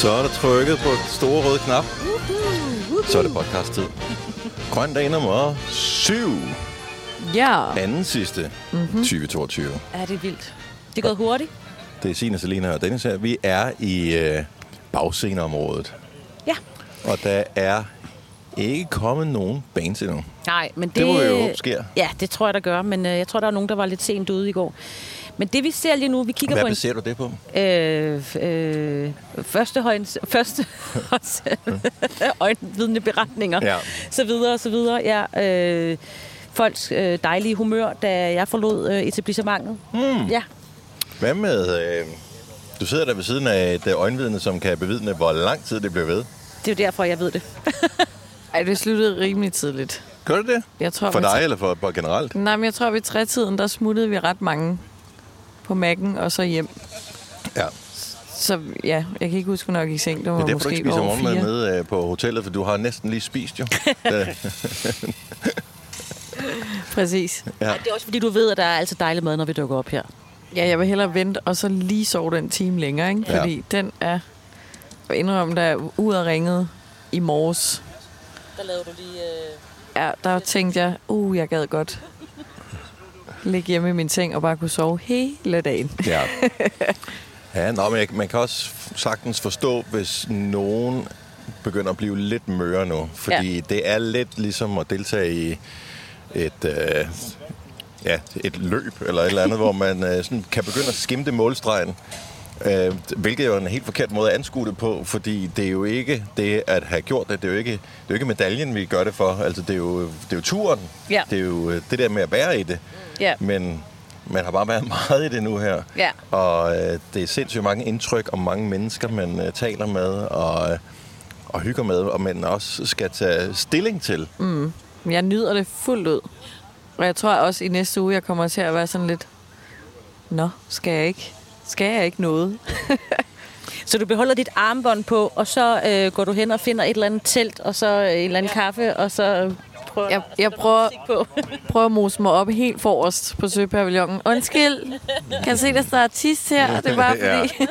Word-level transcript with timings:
Så 0.00 0.10
er 0.10 0.22
der 0.22 0.28
trykket 0.28 0.78
på 0.78 0.88
den 0.88 1.08
store 1.08 1.44
røde 1.44 1.58
knap. 1.58 1.84
Så 3.06 3.18
er 3.18 3.22
det 3.22 3.32
podcast-tid. 3.32 3.84
Grøn 4.70 4.94
dag 4.94 5.10
nummer 5.10 5.54
7. 5.68 6.14
Ja. 7.34 7.78
Anden 7.78 8.04
sidste 8.04 8.50
mm-hmm. 8.72 9.02
2022. 9.02 9.68
Er 9.92 10.06
det 10.06 10.22
vildt. 10.22 10.54
Det 10.90 10.98
er 10.98 11.02
gået 11.02 11.16
hurtigt. 11.16 11.50
Det 12.02 12.10
er 12.10 12.14
Signe, 12.14 12.38
Selina 12.38 12.72
og 12.72 12.82
Dennis 12.82 13.02
her. 13.02 13.16
Vi 13.16 13.38
er 13.42 13.72
i 13.78 14.16
øh, 14.16 14.44
bagsceneområdet. 14.92 15.94
Ja. 16.46 16.54
Og 17.04 17.18
der 17.22 17.44
er 17.56 17.84
ikke 18.56 18.86
kommet 18.90 19.26
nogen 19.26 19.64
bands 19.74 20.02
endnu. 20.02 20.24
Nej, 20.46 20.70
men 20.74 20.88
det... 20.88 20.96
Det 20.96 21.06
må 21.06 21.20
jo 21.20 21.40
håbe 21.40 21.56
sker. 21.56 21.84
Ja, 21.96 22.08
det 22.20 22.30
tror 22.30 22.46
jeg, 22.46 22.54
der 22.54 22.60
gør. 22.60 22.82
Men 22.82 23.06
øh, 23.06 23.12
jeg 23.12 23.28
tror, 23.28 23.40
der 23.40 23.46
er 23.46 23.50
nogen, 23.50 23.68
der 23.68 23.74
var 23.74 23.86
lidt 23.86 24.02
sent 24.02 24.30
ude 24.30 24.48
i 24.48 24.52
går. 24.52 24.74
Men 25.36 25.48
det, 25.48 25.64
vi 25.64 25.70
ser 25.70 25.96
lige 25.96 26.08
nu, 26.08 26.22
vi 26.22 26.32
kigger 26.32 26.54
Hvad 26.56 26.62
på 26.62 26.66
en... 26.66 26.70
baserer 26.70 26.94
du 26.94 27.00
det 27.00 27.16
på? 27.16 27.32
Øh, 27.58 28.24
øh, 28.40 29.10
første 29.42 29.82
højens, 29.82 30.18
første 30.28 30.66
øjenvidende 32.40 33.00
beretninger, 33.00 33.60
Ja. 33.62 33.76
så 34.10 34.24
videre, 34.24 34.58
så 34.58 34.70
videre. 34.70 35.00
Ja, 35.04 35.42
øh, 35.44 35.96
folks 36.52 36.92
øh, 36.92 37.18
dejlige 37.24 37.54
humør, 37.54 37.92
da 37.92 38.32
jeg 38.32 38.48
forlod 38.48 38.90
øh, 38.90 39.02
etablissementet. 39.02 39.76
Mm. 39.94 40.26
Ja, 40.26 40.42
Hvad 41.20 41.34
med... 41.34 41.80
Øh, 42.00 42.06
du 42.80 42.86
sidder 42.86 43.04
der 43.04 43.14
ved 43.14 43.22
siden 43.22 43.46
af 43.46 43.74
et 43.74 43.86
øh, 43.86 43.92
øjenvidne, 44.00 44.40
som 44.40 44.60
kan 44.60 44.78
bevidne, 44.78 45.12
hvor 45.12 45.32
lang 45.32 45.64
tid 45.64 45.80
det 45.80 45.92
bliver 45.92 46.06
ved. 46.06 46.24
det 46.64 46.68
er 46.68 46.72
jo 46.72 46.86
derfor, 46.86 47.04
jeg 47.04 47.18
ved 47.18 47.30
det. 47.30 47.42
Ej, 48.54 48.62
det 48.62 48.78
sluttede 48.78 49.20
rimelig 49.20 49.52
tidligt. 49.52 50.04
Gør 50.24 50.36
det 50.36 50.46
det? 50.46 50.62
Jeg 50.80 50.92
tror, 50.92 51.10
For 51.10 51.20
dig 51.20 51.40
eller 51.42 51.56
for, 51.56 51.76
for 51.80 51.90
generelt? 51.90 52.34
Nej, 52.34 52.56
men 52.56 52.64
jeg 52.64 52.74
tror, 52.74 52.90
ved 52.90 53.00
trætiden, 53.00 53.58
der 53.58 53.66
smuttede 53.66 54.08
vi 54.08 54.18
ret 54.18 54.42
mange 54.42 54.78
på 55.64 55.74
Mac'en 55.74 56.18
og 56.18 56.32
så 56.32 56.42
hjem. 56.42 56.68
Ja. 57.56 57.66
Så 58.36 58.60
ja, 58.84 59.04
jeg 59.20 59.30
kan 59.30 59.38
ikke 59.38 59.50
huske, 59.50 59.66
hvornår 59.66 59.80
jeg 59.80 59.88
gik 59.88 59.94
i 59.94 59.98
seng. 59.98 60.24
Det 60.24 60.32
var 60.32 60.38
Det 60.38 60.42
er 60.42 60.46
derfor, 60.46 60.58
du 60.58 60.68
ikke 60.68 60.90
spiser 60.90 61.02
morgenmad 61.02 61.34
nede 61.34 61.78
øh, 61.78 61.86
på 61.86 62.06
hotellet, 62.06 62.44
for 62.44 62.50
du 62.50 62.62
har 62.62 62.76
næsten 62.76 63.10
lige 63.10 63.20
spist 63.20 63.58
jo. 63.58 63.66
Præcis. 66.94 67.44
ja. 67.60 67.66
Ej, 67.66 67.76
det 67.76 67.86
er 67.88 67.94
også 67.94 68.06
fordi, 68.06 68.18
du 68.18 68.28
ved, 68.28 68.50
at 68.50 68.56
der 68.56 68.64
er 68.64 68.78
altså 68.78 68.94
dejlig 69.00 69.24
mad, 69.24 69.36
når 69.36 69.44
vi 69.44 69.52
dukker 69.52 69.76
op 69.76 69.88
her. 69.88 70.02
Ja, 70.56 70.68
jeg 70.68 70.78
vil 70.78 70.86
hellere 70.86 71.14
vente 71.14 71.40
og 71.40 71.56
så 71.56 71.68
lige 71.68 72.04
sove 72.04 72.36
den 72.36 72.50
time 72.50 72.80
længere, 72.80 73.10
ikke? 73.10 73.24
Ja. 73.28 73.40
Fordi 73.40 73.64
den 73.70 73.92
er... 74.00 74.18
Jeg 75.08 75.16
indrømme, 75.18 75.54
der 75.54 75.62
er 75.62 75.76
ud 75.96 76.14
og 76.14 76.26
ringet 76.26 76.68
i 77.12 77.18
morges. 77.18 77.82
Der 78.56 78.62
lavede 78.64 78.84
du 78.84 78.90
lige... 78.98 79.20
Øh... 79.22 79.56
Ja, 79.96 80.10
der 80.24 80.38
tænkte 80.38 80.80
jeg, 80.80 80.96
uh, 81.08 81.36
jeg 81.36 81.48
gad 81.48 81.66
godt 81.66 82.00
ligge 83.44 83.66
hjemme 83.66 83.88
i 83.88 83.92
min 83.92 84.08
seng 84.08 84.36
og 84.36 84.42
bare 84.42 84.56
kunne 84.56 84.70
sove 84.70 84.98
hele 85.02 85.60
dagen. 85.60 85.90
Ja. 86.06 86.20
Ja, 87.54 87.72
nå, 87.72 87.88
men 87.88 87.98
jeg, 87.98 88.08
man 88.12 88.28
kan 88.28 88.38
også 88.38 88.70
sagtens 88.96 89.40
forstå, 89.40 89.84
hvis 89.90 90.26
nogen 90.30 91.08
begynder 91.64 91.90
at 91.90 91.96
blive 91.96 92.18
lidt 92.18 92.48
møre 92.48 92.86
nu. 92.86 93.10
Fordi 93.14 93.54
ja. 93.54 93.60
det 93.68 93.88
er 93.88 93.98
lidt 93.98 94.38
ligesom 94.38 94.78
at 94.78 94.90
deltage 94.90 95.34
i 95.34 95.58
et, 96.34 96.64
øh, 96.64 97.06
ja, 98.04 98.18
et 98.44 98.58
løb 98.58 98.94
eller 99.06 99.22
et 99.22 99.28
eller 99.28 99.42
andet, 99.42 99.58
hvor 99.58 99.72
man 99.72 100.04
øh, 100.04 100.24
sådan 100.24 100.44
kan 100.50 100.64
begynde 100.64 100.88
at 100.88 100.94
skimte 100.94 101.32
målstregen. 101.32 101.96
Øh, 102.64 102.94
hvilket 103.16 103.46
jo 103.46 103.54
er 103.54 103.58
en 103.58 103.66
helt 103.66 103.84
forkert 103.84 104.10
måde 104.10 104.30
at 104.30 104.34
anskue 104.34 104.66
det 104.66 104.76
på, 104.76 105.02
fordi 105.04 105.50
det 105.56 105.64
er 105.64 105.70
jo 105.70 105.84
ikke 105.84 106.24
det 106.36 106.62
at 106.66 106.82
have 106.84 107.00
gjort 107.00 107.28
det, 107.28 107.42
det 107.42 107.48
er 107.48 107.52
jo 107.52 107.58
ikke, 107.58 107.72
det 107.72 107.78
er 107.78 108.10
jo 108.10 108.14
ikke 108.14 108.26
medaljen, 108.26 108.74
vi 108.74 108.84
gør 108.84 109.04
det 109.04 109.14
for. 109.14 109.32
Altså, 109.44 109.62
det 109.62 109.70
er 109.70 109.76
jo, 109.76 110.00
det 110.02 110.32
er 110.32 110.36
jo 110.36 110.40
turen. 110.40 110.80
Ja. 111.10 111.22
Det 111.30 111.38
er 111.38 111.42
jo 111.42 111.70
øh, 111.70 111.82
det 111.90 111.98
der 111.98 112.08
med 112.08 112.22
at 112.22 112.32
være 112.32 112.60
i 112.60 112.62
det. 112.62 112.78
Ja. 113.20 113.34
Men 113.38 113.84
man 114.26 114.44
har 114.44 114.50
bare 114.50 114.68
været 114.68 114.88
meget 115.10 115.32
i 115.32 115.34
det 115.36 115.42
nu 115.42 115.58
her. 115.58 115.82
Ja. 115.96 116.10
Og 116.30 116.76
øh, 116.76 116.98
det 117.14 117.22
er 117.22 117.26
sindssygt 117.26 117.64
mange 117.64 117.84
indtryk 117.84 118.28
om 118.32 118.38
mange 118.38 118.68
mennesker, 118.68 119.08
man 119.08 119.40
øh, 119.40 119.52
taler 119.52 119.86
med 119.86 120.12
og, 120.12 120.72
øh, 120.72 120.78
og 121.48 121.60
hygger 121.60 121.82
med, 121.82 121.98
og 121.98 122.20
man 122.20 122.44
også 122.44 122.86
skal 122.86 123.10
tage 123.10 123.54
stilling 123.54 124.02
til. 124.02 124.28
Mm. 124.38 124.72
Jeg 125.06 125.22
nyder 125.22 125.54
det 125.54 125.66
fuldt 125.66 126.08
ud. 126.08 126.20
Og 126.96 127.06
jeg 127.06 127.16
tror 127.16 127.34
også 127.34 127.64
i 127.64 127.68
næste 127.68 128.00
uge, 128.00 128.14
jeg 128.14 128.24
kommer 128.24 128.48
til 128.48 128.60
at 128.60 128.74
være 128.74 128.86
sådan 128.86 129.06
lidt... 129.06 129.28
Nå, 130.30 130.48
skal 130.68 130.92
jeg 130.92 131.06
ikke? 131.06 131.34
Skal 131.70 131.94
jeg 131.94 132.04
ikke 132.04 132.22
noget? 132.22 132.58
Så 133.86 133.98
du 133.98 134.06
beholder 134.06 134.34
dit 134.34 134.48
armbånd 134.56 135.04
på, 135.04 135.32
og 135.34 135.46
så 135.46 135.80
øh, 135.86 136.12
går 136.12 136.24
du 136.24 136.32
hen 136.32 136.50
og 136.50 136.60
finder 136.60 136.84
et 136.84 136.90
eller 136.90 137.06
andet 137.06 137.22
telt, 137.24 137.60
og 137.60 137.74
så 137.74 137.86
øh, 137.86 138.12
en 138.12 138.24
eller 138.24 138.38
anden 138.38 138.50
ja. 138.54 138.60
kaffe, 138.60 138.96
og 138.96 139.10
så 139.10 139.54
prøver 139.94 140.08
Jeg, 140.08 140.22
at 140.32 140.38
jeg 140.38 140.52
prøver, 140.52 140.88
på. 141.06 141.26
prøver 141.68 141.86
at 141.86 141.92
mose 141.92 142.22
mig 142.22 142.32
op 142.32 142.50
helt 142.50 142.80
forrest 142.80 143.38
på 143.38 143.48
Søpavillonen. 143.48 144.20
Undskyld, 144.24 144.98
kan 145.30 145.46
jeg 145.46 145.58
se, 145.58 145.72
der 145.72 145.82
står 145.82 145.98
artist 145.98 146.48
her? 146.48 146.80
Det 146.80 146.90
er 146.92 146.96
bare 146.96 147.16
fordi... 147.22 147.64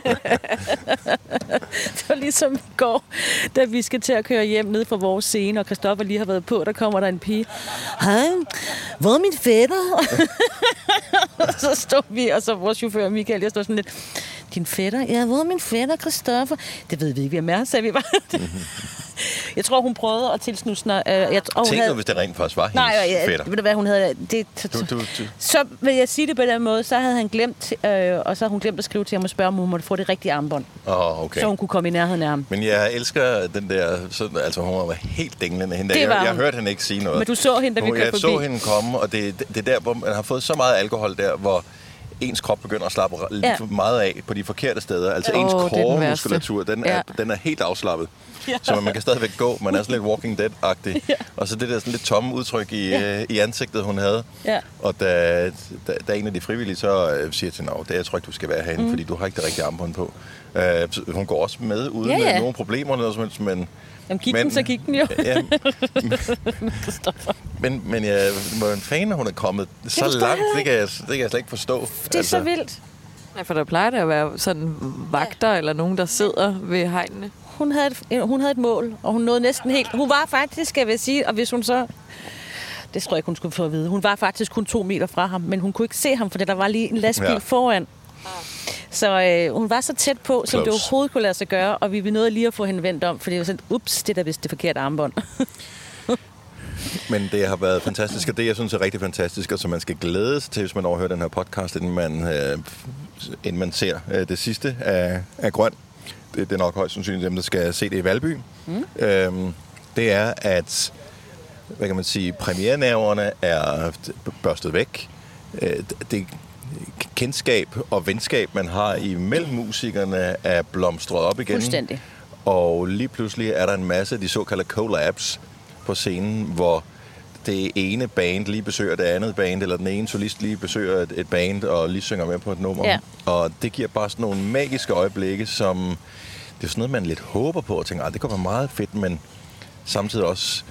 Det 1.93 2.05
var 2.09 2.15
ligesom 2.15 2.53
i 2.53 2.59
går, 2.77 3.03
da 3.55 3.65
vi 3.65 3.81
skal 3.81 4.01
til 4.01 4.13
at 4.13 4.25
køre 4.25 4.45
hjem 4.45 4.65
ned 4.65 4.85
fra 4.85 4.95
vores 4.95 5.25
scene, 5.25 5.59
og 5.59 5.65
Christoffer 5.65 6.03
lige 6.03 6.17
har 6.17 6.25
været 6.25 6.45
på, 6.45 6.63
der 6.65 6.71
kommer 6.73 6.99
der 6.99 7.07
en 7.07 7.19
pige. 7.19 7.45
Hej, 8.01 8.25
hvor 8.99 9.13
er 9.13 9.19
min 9.19 9.33
fætter? 9.41 9.75
og 11.37 11.53
så 11.59 11.75
stod 11.75 12.01
vi, 12.09 12.27
og 12.29 12.41
så 12.41 12.55
vores 12.55 12.77
chauffør 12.77 13.09
Michael, 13.09 13.41
jeg 13.41 13.49
stod 13.49 13.63
sådan 13.63 13.75
lidt, 13.75 13.87
din 14.55 14.65
fætter? 14.65 15.01
Ja, 15.09 15.25
hvor 15.25 15.39
er 15.39 15.43
min 15.43 15.59
fætter, 15.59 15.95
Christoffer? 15.95 16.55
Det 16.89 17.01
ved 17.01 17.13
vi 17.13 17.21
ikke, 17.21 17.29
hvem 17.41 17.49
er, 17.49 17.63
sagde 17.63 17.83
vi 17.83 17.91
bare. 17.91 18.03
Jeg 19.59 19.65
tror, 19.65 19.81
hun 19.81 19.93
prøvede 19.93 20.33
at 20.33 20.41
tilsnusse 20.41 20.83
sig. 20.83 21.03
Øh, 21.07 21.13
jeg, 21.13 21.41
Tænk 21.67 21.81
nu, 21.87 21.93
hvis 21.93 22.05
det 22.05 22.17
rent 22.17 22.37
faktisk 22.37 22.57
var 22.57 22.63
hendes 22.67 22.75
Nej, 22.75 23.05
ja, 23.09 23.27
fætter. 23.27 23.45
ved 23.45 23.55
du 23.55 23.61
hvad, 23.61 23.73
hun 23.73 23.85
havde... 23.85 24.15
Det, 24.31 24.47
Du, 24.73 24.79
du, 24.89 24.99
du. 24.99 25.23
så 25.39 25.57
vil 25.81 25.95
jeg 25.95 26.09
sige 26.09 26.27
det 26.27 26.35
på 26.35 26.41
den 26.41 26.61
måde, 26.61 26.83
så 26.83 26.99
havde 26.99 27.15
han 27.15 27.27
glemt, 27.27 27.73
øh, 27.85 28.19
og 28.25 28.37
så 28.37 28.45
havde 28.45 28.49
hun 28.49 28.59
glemt 28.59 28.79
at 28.79 28.85
skrive 28.85 29.03
til 29.03 29.15
ham 29.15 29.23
og 29.23 29.29
spørge, 29.29 29.47
om 29.47 29.53
hun 29.53 29.69
måtte 29.69 29.85
få 29.85 29.95
det 29.95 30.09
rigtige 30.09 30.33
armbånd, 30.33 30.65
Oh, 30.85 31.23
okay. 31.23 31.41
så 31.41 31.47
hun 31.47 31.57
kunne 31.57 31.67
komme 31.67 31.89
i 31.89 31.91
nærheden 31.91 32.21
af 32.23 32.29
ham. 32.29 32.45
Men 32.49 32.63
jeg 32.63 32.93
elsker 32.93 33.47
den 33.47 33.69
der, 33.69 33.97
så, 34.11 34.29
altså 34.43 34.61
hun 34.61 34.87
var 34.87 34.93
helt 35.01 35.41
dinglende 35.41 35.75
hende. 35.75 35.93
Det 35.93 36.01
jeg, 36.01 36.09
jeg 36.09 36.27
hun. 36.31 36.35
hørte 36.35 36.55
hende 36.55 36.71
ikke 36.71 36.83
sige 36.83 37.03
noget. 37.03 37.19
Men 37.19 37.27
du 37.27 37.35
så 37.35 37.59
hende, 37.59 37.75
da 37.75 37.81
vi 37.85 37.89
Hun- 37.89 37.97
kørte 37.97 38.05
Jeg 38.05 38.21
forbi. 38.21 38.33
så 38.33 38.37
hende 38.39 38.59
komme, 38.59 38.99
og 38.99 39.11
det, 39.11 39.39
det, 39.39 39.47
det 39.47 39.57
er 39.57 39.61
der, 39.73 39.79
hvor 39.79 39.93
man 39.93 40.13
har 40.13 40.21
fået 40.21 40.43
så 40.43 40.53
meget 40.53 40.75
alkohol 40.75 41.17
der, 41.17 41.35
hvor 41.37 41.63
ens 42.21 42.41
krop 42.41 42.59
begynder 42.61 42.85
at 42.85 42.91
slappe 42.91 43.15
lidt 43.31 43.45
Ja. 43.45 43.55
meget 43.71 43.99
af 44.01 44.15
på 44.27 44.33
de 44.33 44.43
forkerte 44.43 44.81
steder. 44.81 45.13
Altså 45.13 45.31
Åh, 45.33 45.41
ens 45.41 45.53
er 45.53 45.57
den 46.67 46.67
den, 46.75 46.85
er, 46.85 46.95
Ja. 46.95 47.01
den 47.17 47.31
er 47.31 47.35
helt 47.43 47.61
afslappet. 47.61 48.07
Så 48.61 48.79
man 48.81 48.93
kan 48.93 49.01
stadigvæk 49.01 49.37
gå. 49.37 49.57
Man 49.61 49.75
er 49.75 49.81
sådan 49.83 49.93
lidt 49.93 50.03
Walking 50.03 50.39
Dead-agtig. 50.41 51.01
Og 51.37 51.47
så 51.47 51.55
det 51.55 51.69
der 51.69 51.79
sådan 51.79 51.91
lidt 51.91 52.03
tomme 52.05 52.33
udtryk 52.35 52.73
i, 52.73 52.87
Ja. 52.89 53.19
øh, 53.19 53.25
i 53.29 53.39
ansigtet, 53.39 53.83
hun 53.83 53.97
havde. 53.97 54.23
Ja. 54.45 54.59
Og 54.79 54.99
da, 54.99 55.45
da, 55.87 55.93
da 56.07 56.13
en 56.13 56.27
af 56.27 56.33
de 56.33 56.41
frivillige 56.41 56.75
så 56.75 57.11
øh, 57.13 57.33
siger 57.33 57.51
til 57.51 57.63
hende, 57.63 57.83
det 57.87 57.93
jeg 57.95 58.05
tror 58.05 58.17
ikke, 58.17 58.25
du 58.25 58.31
skal 58.31 58.49
være 58.49 58.63
herinde, 58.63 58.83
mm. 58.83 58.89
fordi 58.89 59.03
du 59.03 59.15
har 59.15 59.25
ikke 59.25 59.35
det 59.35 59.45
rigtige 59.45 59.65
armbånd 59.65 59.93
på. 59.93 60.13
Øh, 60.55 60.61
så 60.91 61.01
hun 61.07 61.25
går 61.25 61.43
også 61.43 61.57
med 61.59 61.89
uden 61.89 62.09
Ja, 62.11 62.17
ja, 62.17 62.23
ja. 62.23 62.29
ja. 62.33 62.39
nogen 62.39 62.53
problemer, 62.53 62.93
eller 62.93 63.01
noget 63.01 63.13
som 63.15 63.23
helst, 63.23 63.39
men... 63.39 63.67
Jamen, 64.09 64.19
gik 64.19 64.33
men, 64.33 64.43
den, 64.45 64.53
så 64.53 64.61
gik 64.63 64.85
den 64.85 64.95
jo. 64.95 65.07
Ja, 65.23 65.41
Christoffer. 66.81 67.33
men, 67.59 67.81
men 67.85 68.03
jeg 68.05 68.29
var 68.61 68.73
en 68.73 68.79
fan, 68.81 69.11
hun 69.11 69.27
er 69.27 69.31
kommet 69.31 69.67
så 69.87 70.03
forstår 70.03 70.19
langt. 70.19 70.41
Det 70.55 70.63
kan, 70.65 70.73
jeg, 70.73 70.87
det 70.87 71.07
kan 71.07 71.19
jeg 71.19 71.29
slet 71.29 71.39
ikke 71.39 71.49
forstå. 71.49 71.87
Det 72.05 72.15
er 72.15 72.21
så 72.23 72.39
vildt. 72.39 72.79
Ja, 73.37 73.41
for 73.41 73.53
der 73.53 73.63
plejer 73.63 73.89
det 73.89 73.97
at 73.97 74.07
være 74.07 74.31
sådan 74.37 74.75
vagter 75.11 75.53
eller 75.53 75.73
nogen, 75.73 75.97
der 75.97 76.05
sidder 76.05 76.55
ved 76.61 76.87
hegnene. 76.87 77.31
Hun 77.59 77.71
havde, 77.71 77.87
et, 78.11 78.21
hun 78.21 78.39
havde 78.39 78.51
et 78.51 78.57
mål, 78.57 78.95
og 79.03 79.11
hun 79.13 79.21
nåede 79.21 79.39
næsten 79.39 79.71
helt... 79.71 79.87
Hun 79.91 80.09
var 80.09 80.25
faktisk, 80.27 80.69
skal 80.69 80.87
jeg 80.87 80.99
sige, 80.99 81.27
og 81.27 81.33
hvis 81.33 81.51
hun 81.51 81.63
så... 81.63 81.87
Det 82.93 83.03
tror 83.03 83.11
jeg 83.11 83.17
ikke, 83.17 83.25
hun 83.25 83.35
skulle 83.35 83.51
få 83.51 83.65
at 83.65 83.71
vide. 83.71 83.89
Hun 83.89 84.03
var 84.03 84.15
faktisk 84.15 84.51
kun 84.51 84.65
to 84.65 84.83
meter 84.83 85.05
fra 85.07 85.25
ham, 85.25 85.41
men 85.41 85.59
hun 85.59 85.73
kunne 85.73 85.85
ikke 85.85 85.97
se 85.97 86.15
ham, 86.15 86.29
fordi 86.29 86.43
der 86.45 86.53
var 86.53 86.67
lige 86.67 86.89
en 86.89 86.97
lastbil 86.97 87.29
Ja. 87.29 87.37
foran. 87.37 87.87
Så 88.91 89.21
øh, 89.21 89.53
hun 89.55 89.69
var 89.69 89.81
så 89.81 89.93
tæt 89.95 90.19
på, 90.19 90.43
som 90.47 90.59
det 90.59 90.65
Close. 90.65 90.83
overhovedet 90.85 91.11
kunne 91.11 91.21
lade 91.21 91.33
sig 91.33 91.47
gøre, 91.47 91.77
og 91.77 91.91
vi 91.91 92.11
nåede 92.11 92.29
lige 92.31 92.47
at 92.47 92.53
få 92.53 92.65
hende 92.65 92.83
vendt 92.83 93.03
om, 93.03 93.19
fordi 93.19 93.33
det 93.33 93.39
var 93.39 93.45
sådan, 93.45 93.59
ups, 93.69 94.03
det 94.03 94.09
er 94.09 94.13
da 94.13 94.21
vist 94.21 94.43
det 94.43 94.51
forkerte 94.51 94.79
armbånd. 94.79 95.13
Men 97.09 97.29
det 97.31 97.47
har 97.47 97.55
været 97.55 97.81
fantastisk, 97.81 98.29
og 98.29 98.37
det, 98.37 98.45
jeg 98.45 98.55
synes 98.55 98.73
er 98.73 98.81
rigtig 98.81 98.99
fantastisk, 98.99 99.51
og 99.51 99.59
som 99.59 99.71
man 99.71 99.79
skal 99.79 99.95
glæde 99.95 100.41
sig 100.41 100.51
til, 100.51 100.61
hvis 100.63 100.75
man 100.75 100.85
overhører 100.85 101.07
den 101.09 101.21
her 101.21 101.27
podcast, 101.27 101.75
inden 101.75 101.91
man, 101.93 102.27
øh, 102.27 102.57
inden 103.43 103.59
man 103.59 103.71
ser 103.71 103.99
øh, 104.11 104.27
det 104.29 104.39
sidste 104.39 104.75
af, 104.81 105.21
af 105.37 105.53
Grøn. 105.53 105.71
Det, 106.35 106.51
er 106.51 106.57
nok 106.57 106.75
højst 106.75 106.93
sandsynligt 106.93 107.25
dem, 107.25 107.35
der 107.35 107.41
skal 107.41 107.73
se 107.73 107.89
det 107.89 107.97
i 107.97 108.03
Valby. 108.03 108.37
Mm. 108.65 108.85
Øhm, 108.99 109.53
det 109.95 110.11
er, 110.11 110.33
at 110.37 110.93
hvad 111.77 111.87
kan 111.87 111.95
man 111.95 112.03
sige, 112.03 112.33
premiernerverne 112.33 113.31
er 113.41 113.91
børstet 114.43 114.73
væk. 114.73 115.09
Øh, 115.61 115.83
det 116.11 116.27
kendskab 117.15 117.67
og 117.91 118.07
venskab, 118.07 118.49
man 118.53 118.67
har 118.67 118.95
imellem 118.95 119.53
musikerne, 119.53 120.35
er 120.43 120.61
blomstret 120.61 121.19
op 121.19 121.39
igen. 121.39 121.55
Fuldstændig. 121.55 122.01
Og 122.45 122.85
lige 122.85 123.07
pludselig 123.07 123.49
er 123.49 123.65
der 123.65 123.73
en 123.73 123.83
masse 123.83 124.15
af 124.15 124.21
de 124.21 124.29
såkaldte 124.29 124.65
collabs 124.65 125.39
på 125.85 125.95
scenen, 125.95 126.43
hvor 126.43 126.83
det 127.45 127.71
ene 127.75 128.07
band 128.07 128.45
lige 128.45 128.61
besøger 128.61 128.95
det 128.95 129.03
andet 129.03 129.35
band, 129.35 129.61
eller 129.63 129.77
den 129.77 129.87
ene 129.87 130.07
solist 130.07 130.41
lige 130.41 130.57
besøger 130.57 130.97
et, 131.01 131.13
et 131.17 131.29
band 131.29 131.63
og 131.63 131.89
lige 131.89 132.01
synger 132.01 132.25
med 132.25 132.39
på 132.39 132.51
et 132.51 132.59
nummer. 132.59 132.87
Ja. 132.87 132.99
Og 133.25 133.51
det 133.61 133.71
giver 133.71 133.87
bare 133.87 134.09
sådan 134.09 134.23
nogle 134.23 134.41
magiske 134.41 134.93
øjeblikke, 134.93 135.45
som 135.45 135.97
det 136.57 136.63
er 136.65 136.69
sådan 136.69 136.79
noget, 136.79 136.91
man 136.91 137.05
lidt 137.05 137.19
håber 137.19 137.61
på 137.61 137.75
og 137.75 137.85
tænker, 137.85 138.03
"Ej, 138.03 138.09
det 138.09 138.21
kunne 138.21 138.29
være 138.29 138.39
meget 138.39 138.69
fedt, 138.69 138.95
men 138.95 139.19
samtidig 139.85 140.25
også 140.25 140.63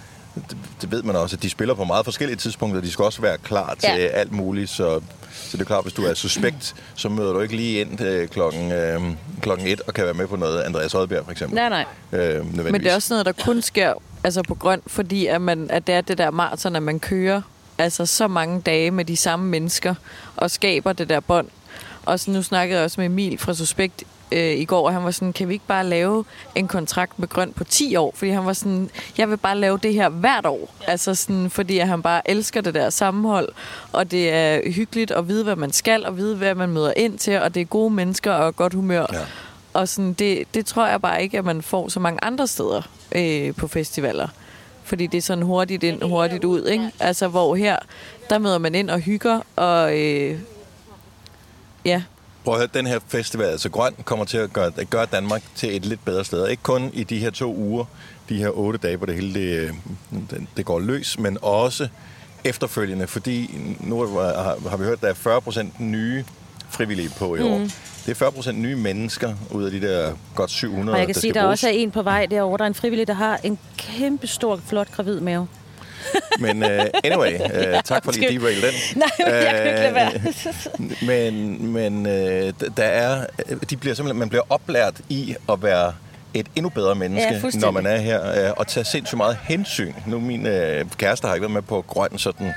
det, 0.81 0.90
ved 0.90 1.02
man 1.02 1.17
også, 1.17 1.37
at 1.37 1.43
de 1.43 1.50
spiller 1.50 1.75
på 1.75 1.85
meget 1.85 2.05
forskellige 2.05 2.37
tidspunkter. 2.37 2.81
De 2.81 2.90
skal 2.90 3.05
også 3.05 3.23
være 3.23 3.38
klar 3.38 3.75
til 3.75 3.88
Ja. 3.88 4.06
alt 4.06 4.32
muligt, 4.32 4.70
så, 4.70 5.00
så 5.32 5.56
det 5.56 5.61
er 5.61 5.64
klart, 5.67 5.85
hvis 5.85 5.93
du 5.94 6.02
er 6.05 6.14
suspekt, 6.14 6.75
så 6.94 7.08
møder 7.08 7.32
du 7.32 7.40
ikke 7.40 7.56
lige 7.56 7.81
ind 7.81 8.00
øh, 8.00 8.29
klokken, 8.29 8.73
øh, 8.73 9.00
klokken 9.43 9.67
et 9.67 9.81
og 9.81 9.94
kan 9.94 10.05
være 10.05 10.14
med 10.14 10.26
på 10.26 10.37
noget 10.37 10.61
Andreas 10.62 10.94
Oddbjerg, 10.94 11.25
for 11.25 11.32
eksempel. 11.32 11.55
Nej, 11.56 11.69
nej. 11.69 11.85
Øh. 12.20 12.56
Men 12.64 12.75
det 12.75 12.87
er 12.87 12.94
også 12.94 13.12
noget, 13.14 13.26
der 13.26 13.32
kun 13.32 13.62
sker 13.62 13.93
altså 14.25 14.43
på 14.43 14.55
grøn, 14.55 14.81
fordi 14.87 15.26
at, 15.26 15.40
man, 15.40 15.67
at 15.70 15.87
det 15.87 15.94
er 15.94 16.00
det 16.00 16.19
der 16.19 16.31
maraton, 16.31 16.76
at 16.76 16.82
man 16.82 17.00
kører 17.00 17.43
altså 17.79 18.06
så 18.06 18.29
mange 18.29 18.61
dage 18.61 18.91
med 18.91 19.05
de 19.05 19.17
samme 19.17 19.46
mennesker 19.46 19.94
og 20.37 20.50
skaber 20.50 20.93
det 20.93 21.08
der 21.08 21.20
bånd. 21.20 21.49
Og 22.06 22.20
så 22.20 22.31
nu 22.31 22.43
snakkede 22.43 22.76
jeg 22.79 22.84
også 22.84 23.00
med 23.00 23.06
Emil 23.06 23.38
fra 23.38 23.55
Suspekt 23.55 24.05
øh, 24.32 24.52
i 24.52 24.64
går, 24.64 24.86
og 24.86 24.92
han 24.92 25.04
var 25.04 25.10
sådan, 25.10 25.32
kan 25.32 25.48
vi 25.48 25.52
ikke 25.52 25.66
bare 25.66 25.86
lave 25.86 26.25
en 26.54 26.69
kontrakt 26.69 27.19
med 27.19 27.28
Grøn 27.28 27.52
på 27.52 27.64
10 27.64 27.96
år? 27.96 28.12
Fordi 28.16 28.30
han 28.30 28.46
var 28.46 28.52
sådan, 28.52 28.90
jeg 29.19 29.30
vil 29.30 29.36
bare 29.36 29.58
lave 29.58 29.78
det 29.82 29.94
her 29.94 30.08
hvert 30.08 30.46
år. 30.46 30.75
Altså 30.86 31.14
sådan, 31.14 31.50
fordi 31.50 31.78
at 31.78 31.88
han 31.88 32.02
bare 32.02 32.30
elsker 32.30 32.60
det 32.60 32.75
der 32.75 32.90
sammenhold, 32.90 33.48
og 33.92 34.10
det 34.10 34.30
er 34.30 34.70
hyggeligt 34.70 35.10
at 35.10 35.28
vide, 35.28 35.44
hvad 35.44 35.56
man 35.56 35.72
skal, 35.72 36.06
og 36.06 36.16
vide, 36.16 36.36
hvad 36.36 36.54
man 36.54 36.69
møder 36.69 36.92
ind 36.96 37.19
til, 37.19 37.40
og 37.40 37.54
det 37.54 37.60
er 37.60 37.64
gode 37.64 37.90
mennesker 37.90 38.32
og 38.32 38.56
godt 38.56 38.75
humør. 38.75 39.06
Ja. 39.12 39.20
Og 39.72 39.88
sådan, 39.88 40.12
det, 40.12 40.54
det 40.54 40.66
tror 40.66 40.86
jeg 40.86 41.02
bare 41.02 41.22
ikke, 41.22 41.38
at 41.38 41.44
man 41.44 41.62
får 41.62 41.88
så 41.88 42.00
mange 42.00 42.24
andre 42.24 42.46
steder 42.46 42.82
øh, 43.12 43.54
på 43.54 43.69
festivaler. 43.69 44.28
Fordi 44.84 45.06
det 45.06 45.19
er 45.19 45.22
sådan 45.22 45.44
hurtigt 45.44 45.82
ind, 45.82 46.02
hurtigt 46.02 46.44
ud, 46.44 46.66
ikke? 46.66 46.90
Altså, 47.00 47.28
hvor 47.28 47.54
her, 47.54 47.76
der 48.31 48.38
møder 48.38 48.58
man 48.58 48.74
ind 48.74 48.90
og 48.90 48.98
hygger, 48.98 49.40
og 49.56 49.98
øh, 49.98 50.38
ja, 51.84 52.02
Prøv 52.48 52.54
at 52.54 52.60
høre, 52.60 52.68
den 52.74 52.86
her 52.86 52.98
festival, 53.08 53.46
altså 53.46 53.68
Grøn, 53.68 53.94
kommer 54.04 54.24
til 54.24 54.38
at 54.38 54.52
gøre, 54.52 54.72
gøre 54.90 55.06
Danmark 55.06 55.42
til 55.54 55.76
et 55.76 55.84
lidt 55.86 56.04
bedre 56.04 56.24
sted. 56.24 56.48
Ikke 56.48 56.62
kun 56.62 56.90
i 56.94 57.04
de 57.04 57.18
her 57.18 57.30
to 57.30 57.54
uger, 57.54 57.84
de 58.28 58.36
her 58.36 58.48
otte 58.48 58.78
dage, 58.78 58.96
hvor 58.96 59.06
det 59.06 59.14
hele 59.14 59.34
det, 59.34 59.70
det, 60.30 60.46
det 60.56 60.64
går 60.64 60.80
løs, 60.80 61.18
men 61.18 61.38
også 61.42 61.88
efterfølgende, 62.44 63.06
fordi 63.06 63.58
nu 63.80 64.00
har, 64.00 64.76
vi 64.76 64.84
hørt, 64.84 64.92
at 64.92 65.00
der 65.00 65.08
er 65.08 65.14
40 65.14 65.40
procent 65.40 65.80
nye 65.80 66.24
frivillige 66.70 67.10
på 67.18 67.36
i 67.36 67.40
år. 67.40 67.58
Det 67.58 68.08
er 68.08 68.14
40 68.14 68.32
procent 68.32 68.58
nye 68.58 68.76
mennesker 68.76 69.34
ud 69.50 69.64
af 69.64 69.70
de 69.70 69.80
der 69.80 70.12
godt 70.34 70.50
700, 70.50 70.94
Og 70.94 70.98
jeg 70.98 71.06
kan 71.06 71.14
der 71.14 71.20
sige, 71.20 71.34
der 71.34 71.42
bruges. 71.42 71.52
også 71.52 71.68
er 71.68 71.72
en 71.72 71.90
på 71.90 72.02
vej 72.02 72.26
derovre. 72.26 72.58
Der 72.58 72.64
er 72.64 72.68
en 72.68 72.74
frivillig, 72.74 73.06
der 73.06 73.14
har 73.14 73.40
en 73.44 73.58
kæmpe 73.76 74.26
stor, 74.26 74.60
flot 74.66 74.92
gravid 74.92 75.20
mave. 75.20 75.48
Men 76.40 76.62
uh, 76.62 76.68
anyway, 77.04 77.34
uh, 77.40 77.80
tak 77.84 78.04
for 78.04 78.12
lige 78.12 78.26
at 78.28 78.32
derail 78.40 78.62
den. 78.62 78.70
Nej, 78.96 79.08
men 79.18 79.34
jeg 79.34 79.52
kan 79.54 79.66
ikke 79.66 79.80
lade 79.80 79.94
være. 79.94 80.12
Men, 81.06 81.72
men 81.72 82.06
øh, 82.06 82.52
d- 82.62 82.72
der 82.76 82.84
er, 82.84 83.26
de 83.70 83.76
bliver 83.76 83.94
simpelthen, 83.94 84.18
man 84.18 84.28
bliver 84.28 84.42
oplært 84.50 84.94
i 85.08 85.34
at 85.52 85.62
være 85.62 85.92
et 86.34 86.46
endnu 86.56 86.68
bedre 86.68 86.88
Ja, 86.88 86.94
menneske, 86.94 87.40
fuldstændig. 87.40 87.66
når 87.66 87.70
man 87.80 87.86
er 87.86 87.96
her, 87.96 88.46
øh, 88.48 88.52
og 88.56 88.66
tage 88.66 88.84
sindssygt 88.84 89.16
meget 89.16 89.38
hensyn. 89.42 89.92
Nu 90.06 90.20
min 90.20 90.46
øh, 90.46 90.84
kæreste 90.96 91.26
har 91.26 91.34
ikke 91.34 91.42
været 91.42 91.52
med 91.52 91.62
på 91.62 91.84
grøn 91.88 92.18
sådan 92.18 92.52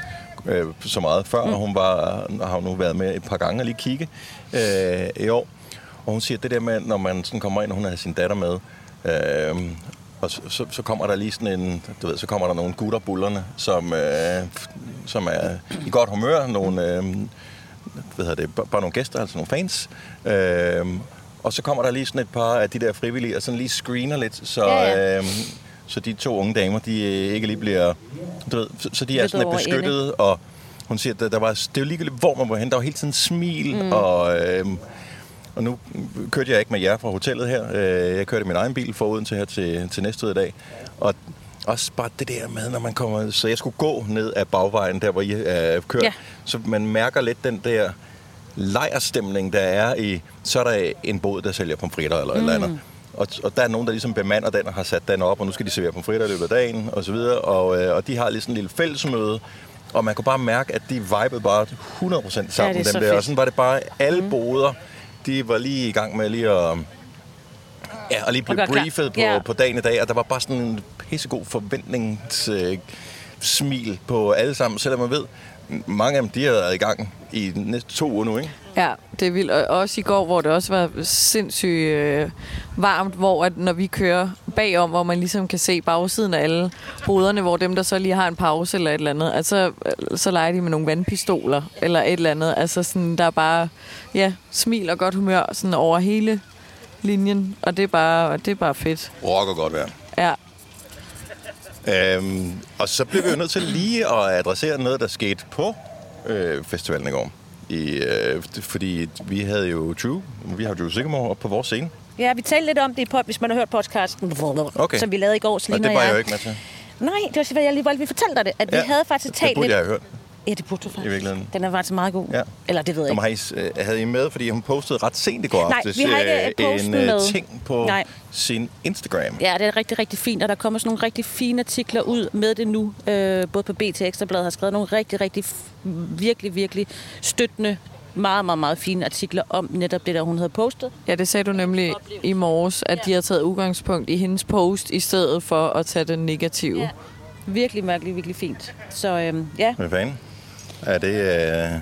øh, 0.45 0.65
så 0.85 0.99
meget 0.99 1.27
før, 1.27 1.45
mm. 1.45 1.53
og 1.53 1.59
hun 1.59 1.75
var, 1.75 2.25
har 2.43 2.59
nu 2.59 2.75
været 2.75 2.95
med 2.95 3.15
et 3.15 3.23
par 3.23 3.37
gange 3.37 3.61
og 3.61 3.65
lige 3.65 3.75
kigge 3.79 4.07
øh, 4.53 5.09
i 5.25 5.29
år. 5.29 5.47
Og 6.05 6.11
hun 6.11 6.21
siger, 6.21 6.37
at 6.37 6.43
det 6.43 6.51
der 6.51 6.59
med, 6.59 6.79
når 6.79 6.97
man 6.97 7.23
sådan 7.23 7.39
kommer 7.39 7.61
ind, 7.61 7.71
og 7.71 7.75
hun 7.75 7.85
har 7.85 7.95
sin 7.95 8.13
datter 8.13 8.35
med, 8.35 8.53
øh, 9.05 9.55
og 10.21 10.31
så, 10.31 10.41
så, 10.49 10.65
så 10.71 10.81
kommer 10.81 11.07
der 11.07 11.15
lige 11.15 11.31
sådan 11.31 11.59
en, 11.59 11.83
du 12.01 12.07
ved, 12.07 12.17
så 12.17 12.27
kommer 12.27 12.47
der 12.47 12.53
nogle 12.53 12.73
gutter 12.73 12.99
bullerne, 12.99 13.45
som, 13.57 13.93
øh, 13.93 14.43
som 15.05 15.27
er 15.27 15.57
i 15.87 15.89
godt 15.89 16.09
humør, 16.09 16.47
nogle, 16.47 16.95
øh, 16.95 17.03
hvad 18.15 18.25
hedder 18.25 18.35
det, 18.35 18.55
bare 18.55 18.81
nogle 18.81 18.91
gæster, 18.91 19.19
altså 19.19 19.37
nogle 19.37 19.47
fans. 19.47 19.89
Øh, 20.25 20.85
og 21.43 21.53
så 21.53 21.61
kommer 21.61 21.83
der 21.83 21.91
lige 21.91 22.05
sådan 22.05 22.21
et 22.21 22.29
par 22.29 22.55
af 22.55 22.69
de 22.69 22.79
der 22.79 22.93
frivillige, 22.93 23.35
og 23.35 23.41
sådan 23.41 23.57
lige 23.57 23.69
screener 23.69 24.17
lidt, 24.17 24.41
så, 24.43 24.65
Ja, 24.65 24.89
ja. 24.89 25.17
Øh, 25.17 25.25
så 25.87 25.99
de 25.99 26.13
to 26.13 26.37
unge 26.37 26.53
damer, 26.53 26.79
de 26.79 27.03
øh, 27.03 27.33
ikke 27.33 27.47
lige 27.47 27.57
bliver, 27.57 27.93
du 28.51 28.57
ved, 28.57 28.67
så, 28.79 28.89
så 28.93 29.05
de 29.05 29.19
er 29.19 29.27
sådan 29.27 29.47
lidt 29.47 29.67
ende. 29.67 29.77
beskyttet, 29.77 30.11
og 30.11 30.39
hun 30.87 30.97
siger, 30.97 31.13
at 31.13 31.19
der, 31.19 31.29
der 31.29 31.39
var, 31.39 31.49
det 31.49 31.77
er 31.77 31.81
jo 31.81 31.85
ligegyldigt, 31.85 32.19
hvor 32.19 32.35
man 32.35 32.49
var 32.49 32.55
hen, 32.55 32.69
der 32.69 32.75
var 32.75 32.83
hele 32.83 32.95
tiden 32.95 33.13
smil, 33.13 33.75
mm. 33.75 33.91
og... 33.91 34.39
Øh, 34.39 34.65
og 35.55 35.63
nu 35.63 35.79
kørte 36.31 36.51
jeg 36.51 36.59
ikke 36.59 36.71
med 36.73 36.79
jer 36.79 36.97
fra 36.97 37.09
hotellet 37.09 37.47
her. 37.49 37.63
Øh, 37.73 38.17
Jeg 38.17 38.27
kørte 38.27 38.45
min 38.45 38.55
egen 38.55 38.73
bil 38.73 38.93
foruden 38.93 39.25
til 39.25 39.37
her 39.37 39.45
til, 39.45 39.89
til 39.89 40.03
næste 40.03 40.27
i 40.27 40.33
dag. 40.33 40.53
Og 40.99 41.15
også 41.67 41.91
bare 41.95 42.09
det 42.19 42.27
der 42.27 42.47
med, 42.47 42.69
når 42.69 42.79
man 42.79 42.93
kommer... 42.93 43.31
Så 43.31 43.47
jeg 43.47 43.57
skulle 43.57 43.75
gå 43.77 44.05
ned 44.09 44.33
ad 44.35 44.45
bagvejen, 44.45 44.99
der 44.99 45.11
hvor 45.11 45.21
I 45.21 45.31
øh, 45.31 45.81
kørt. 45.87 46.03
Ja. 46.03 46.13
Så 46.45 46.59
man 46.65 46.87
mærker 46.87 47.21
lidt 47.21 47.43
den 47.43 47.61
der 47.63 47.91
lejerstemning, 48.55 49.53
der 49.53 49.59
er 49.59 49.95
i... 49.95 50.21
Så 50.43 50.59
er 50.59 50.63
der 50.63 50.91
en 51.03 51.19
båd, 51.19 51.41
der 51.41 51.51
sælger 51.51 51.75
pomfritter 51.75 52.17
eller 52.17 52.33
mm. 52.33 52.39
et 52.39 52.53
eller 52.53 52.65
andet. 52.65 52.79
Og, 53.13 53.27
og 53.43 53.55
der 53.57 53.63
er 53.63 53.67
nogen, 53.67 53.87
der 53.87 53.93
ligesom 53.93 54.13
bemander 54.13 54.49
den 54.49 54.67
og 54.67 54.73
har 54.73 54.83
sat 54.83 55.07
den 55.07 55.21
op, 55.21 55.39
og 55.39 55.45
nu 55.45 55.51
skal 55.51 55.65
de 55.65 55.71
servere 55.71 55.91
pomfritter 55.91 56.25
i 56.25 56.29
løbet 56.29 56.43
af 56.43 56.49
dagen, 56.49 56.89
og 56.93 57.03
så 57.03 57.11
videre. 57.11 57.39
Og, 57.39 57.83
øh, 57.83 57.95
og 57.95 58.07
de 58.07 58.17
har 58.17 58.29
lige 58.29 58.41
sådan 58.41 58.53
en 58.53 58.55
lille 58.55 58.69
fællesmøde, 58.69 59.39
og 59.93 60.05
man 60.05 60.15
kunne 60.15 60.25
bare 60.25 60.37
mærke, 60.39 60.75
at 60.75 60.81
de 60.89 60.93
vibede 60.93 61.41
bare 61.41 61.65
100% 61.65 62.51
sammen. 62.51 62.77
det 62.77 62.87
er 62.87 62.91
dem 62.91 63.01
der. 63.01 63.09
Og 63.09 63.15
fedt. 63.15 63.23
sådan 63.23 63.37
var 63.37 63.45
det 63.45 63.53
bare 63.53 63.79
alle 63.99 64.21
mm. 64.21 64.29
boder, 64.29 64.73
de 65.25 65.47
var 65.47 65.57
lige 65.57 65.87
i 65.89 65.91
gang 65.91 66.17
med 66.17 66.29
lige 66.29 66.49
at... 66.49 66.77
Ja, 68.11 68.23
og 68.25 68.33
lige 68.33 68.43
blive 68.43 68.53
Og 68.53 68.57
gøre 68.57 68.67
klar. 68.67 68.81
briefet 68.81 69.13
på, 69.13 69.19
Ja. 69.19 69.39
på 69.45 69.53
dagen 69.53 69.77
i 69.77 69.81
dag, 69.81 70.01
og 70.01 70.07
der 70.07 70.13
var 70.13 70.23
bare 70.23 70.41
sådan 70.41 70.55
en 70.55 70.79
pissegod 71.09 71.45
forventningssmil 71.45 72.71
øh, 72.71 72.77
smil 73.39 73.99
på 74.07 74.31
alle 74.31 74.53
sammen, 74.55 74.79
selvom 74.79 74.99
man 74.99 75.09
ved, 75.09 75.25
mange 75.85 76.17
af 76.17 76.21
dem, 76.23 76.29
de 76.29 76.45
har 76.45 76.51
været 76.51 76.75
i 76.75 76.77
gang 76.77 77.13
i 77.31 77.51
næste 77.55 77.93
to 77.93 78.11
uger 78.11 78.25
nu, 78.25 78.37
ikke? 78.37 78.51
Ja, 78.77 78.93
det 79.19 79.27
er 79.27 79.31
vildt. 79.31 79.51
Og 79.51 79.77
også 79.77 80.01
i 80.01 80.03
går, 80.03 80.25
hvor 80.25 80.41
det 80.41 80.51
også 80.51 80.73
var 80.73 80.89
sindssygt 81.03 81.87
øh, 81.87 82.29
varmt, 82.77 83.15
hvor 83.15 83.45
at 83.45 83.57
når 83.57 83.73
vi 83.73 83.87
kører 83.87 84.29
bagom, 84.55 84.89
hvor 84.89 85.03
man 85.03 85.19
ligesom 85.19 85.47
kan 85.47 85.59
se 85.59 85.81
bagsiden 85.81 86.33
af 86.33 86.43
alle 86.43 86.71
boderne, 87.05 87.41
hvor 87.41 87.57
dem, 87.57 87.75
der 87.75 87.83
så 87.83 87.99
lige 87.99 88.15
har 88.15 88.27
en 88.27 88.35
pause 88.35 88.77
eller 88.77 88.91
et 88.91 88.93
eller 88.93 89.11
andet, 89.11 89.31
altså, 89.35 89.71
så 90.15 90.31
leger 90.31 90.51
de 90.51 90.61
med 90.61 90.71
nogle 90.71 90.85
vandpistoler 90.85 91.61
eller 91.81 92.01
et 92.01 92.13
eller 92.13 92.31
andet. 92.31 92.53
Altså 92.57 92.83
sådan, 92.83 93.15
der 93.15 93.23
er 93.23 93.31
bare 93.31 93.69
ja, 94.13 94.33
smil 94.51 94.89
og 94.89 94.97
godt 94.97 95.15
humør 95.15 95.45
sådan 95.53 95.73
over 95.73 95.99
hele 95.99 96.41
linjen, 97.01 97.55
og 97.61 97.77
det 97.77 97.83
er 97.83 97.87
bare, 97.87 98.37
det 98.37 98.47
er 98.47 98.55
bare 98.55 98.75
fedt. 98.75 99.11
Rocker 99.23 99.53
godt 99.53 99.73
være. 99.73 99.87
Ja, 101.87 102.15
Øhm, 102.15 102.53
og 102.79 102.89
så 102.89 103.05
blev 103.05 103.23
vi 103.23 103.29
jo 103.29 103.35
nødt 103.35 103.51
til 103.51 103.61
lige 103.61 104.07
at 104.07 104.31
adressere 104.39 104.77
noget, 104.77 104.99
der 104.99 105.07
skete 105.07 105.43
på 105.51 105.75
øh, 106.27 106.63
festivalen 106.63 107.07
i 107.07 107.11
går. 107.11 107.31
I, 107.69 107.91
øh, 107.91 108.43
fordi 108.61 109.09
vi 109.23 109.39
havde 109.41 109.67
jo 109.67 109.93
Drew, 109.93 110.21
vi 110.45 110.63
har 110.63 110.73
Drew 110.73 110.89
Sigamore 110.89 111.29
op 111.29 111.39
på 111.39 111.47
vores 111.47 111.67
scene. 111.67 111.89
Ja, 112.19 112.33
vi 112.33 112.41
talte 112.41 112.65
lidt 112.65 112.79
om 112.79 112.95
det, 112.95 113.07
hvis 113.25 113.41
man 113.41 113.49
har 113.49 113.57
hørt 113.57 113.69
podcasten, 113.69 114.33
Okay. 114.75 114.97
som 114.99 115.11
vi 115.11 115.17
lavede 115.17 115.35
i 115.35 115.39
går, 115.39 115.53
Og 115.53 115.61
Selina 115.61 115.77
det 115.87 115.89
og 115.89 115.95
var 115.95 116.01
jeg 116.03 116.13
jo 116.13 116.17
ikke 116.17 116.29
med 116.29 116.37
til. 116.39 116.55
Nej, 116.99 117.13
det 117.27 117.35
var 117.35 117.43
simpelthen, 117.43 117.65
jeg 117.65 117.73
lige 117.73 117.85
ville 117.97 118.07
fortælle 118.07 118.35
dig 118.35 118.45
det, 118.45 118.53
at 118.59 118.71
vi 118.71 118.77
havde 118.77 119.03
faktisk 119.05 119.33
det 119.33 119.39
talt 119.39 119.55
burde 119.55 119.67
lidt... 119.67 119.77
jeg 119.77 119.85
have 119.85 119.87
hørt. 119.91 120.01
Ja, 120.47 120.53
det 120.53 120.65
burde 120.65 120.83
du 120.83 120.89
I 120.89 120.91
faktisk. 120.91 121.11
virkeligheden. 121.11 121.47
Den 121.53 121.63
er 121.63 121.71
faktisk 121.71 121.93
meget 121.93 122.13
god. 122.13 122.27
Ja. 122.33 122.41
Eller 122.67 122.81
det 122.81 122.95
ved 122.95 123.03
jeg 123.03 123.09
Jamen, 123.15 123.31
ikke. 123.31 123.53
har 123.53 123.61
I, 123.61 123.67
øh, 123.79 123.85
havde 123.85 124.01
I 124.01 124.05
med, 124.05 124.29
fordi 124.31 124.49
hun 124.49 124.61
postede 124.61 124.99
ret 125.03 125.17
sent 125.17 125.45
i 125.45 125.47
går 125.47 125.69
Nej, 125.69 125.77
aftes 125.77 125.97
vi 125.97 126.03
har 126.03 126.17
ikke, 126.17 126.63
øh, 126.63 126.73
øh, 126.75 126.85
en 126.85 126.91
med. 126.91 127.27
ting 127.31 127.61
på 127.65 127.85
Nej. 127.85 128.03
sin 128.31 128.69
Instagram. 128.83 129.37
Ja, 129.41 129.55
det 129.59 129.67
er 129.67 129.77
rigtig, 129.77 129.99
rigtig 129.99 130.19
fint, 130.19 130.43
og 130.43 130.49
der 130.49 130.55
kommer 130.55 130.79
sådan 130.79 130.89
nogle 130.89 131.03
rigtig 131.03 131.25
fine 131.25 131.59
artikler 131.61 132.01
ud 132.01 132.29
med 132.33 132.55
det 132.55 132.67
nu. 132.67 132.93
Øh, 133.07 133.47
både 133.53 133.63
på 133.63 133.73
BT 133.73 134.01
Ekstrabladet 134.01 134.43
har 134.45 134.49
skrevet 134.49 134.73
nogle 134.73 134.87
rigtig, 134.91 135.21
rigtig, 135.21 135.43
virkelig, 136.17 136.55
virkelig 136.55 136.87
støttende, 137.21 137.77
meget, 138.15 138.45
meget, 138.45 138.59
meget 138.59 138.77
fine 138.77 139.05
artikler 139.05 139.43
om 139.49 139.67
netop 139.71 140.05
det, 140.05 140.15
der 140.15 140.21
hun 140.21 140.37
havde 140.37 140.49
postet. 140.49 140.91
ja, 141.07 141.15
det 141.15 141.27
sagde 141.27 141.43
du 141.43 141.51
nemlig 141.51 141.93
i 142.23 142.33
morges, 142.33 142.83
at 142.85 142.99
de 143.05 143.13
har 143.13 143.21
taget 143.21 143.41
udgangspunkt 143.41 144.09
i 144.09 144.17
hendes 144.17 144.43
post, 144.43 144.89
i 144.89 144.99
stedet 144.99 145.43
for 145.43 145.67
at 145.67 145.85
tage 145.85 146.05
den 146.05 146.19
negative. 146.25 146.81
Ja. 146.81 146.89
Virkelig, 147.45 147.87
virkelig, 147.87 148.15
virkelig 148.15 148.35
fint. 148.35 148.73
Så 148.89 149.07
øhm, 149.19 149.47
ja, 149.57 149.73
Hvad 149.73 149.89
fanden? 149.89 150.19
Er 150.85 150.97
det... 150.97 151.15
Øh... 151.15 151.79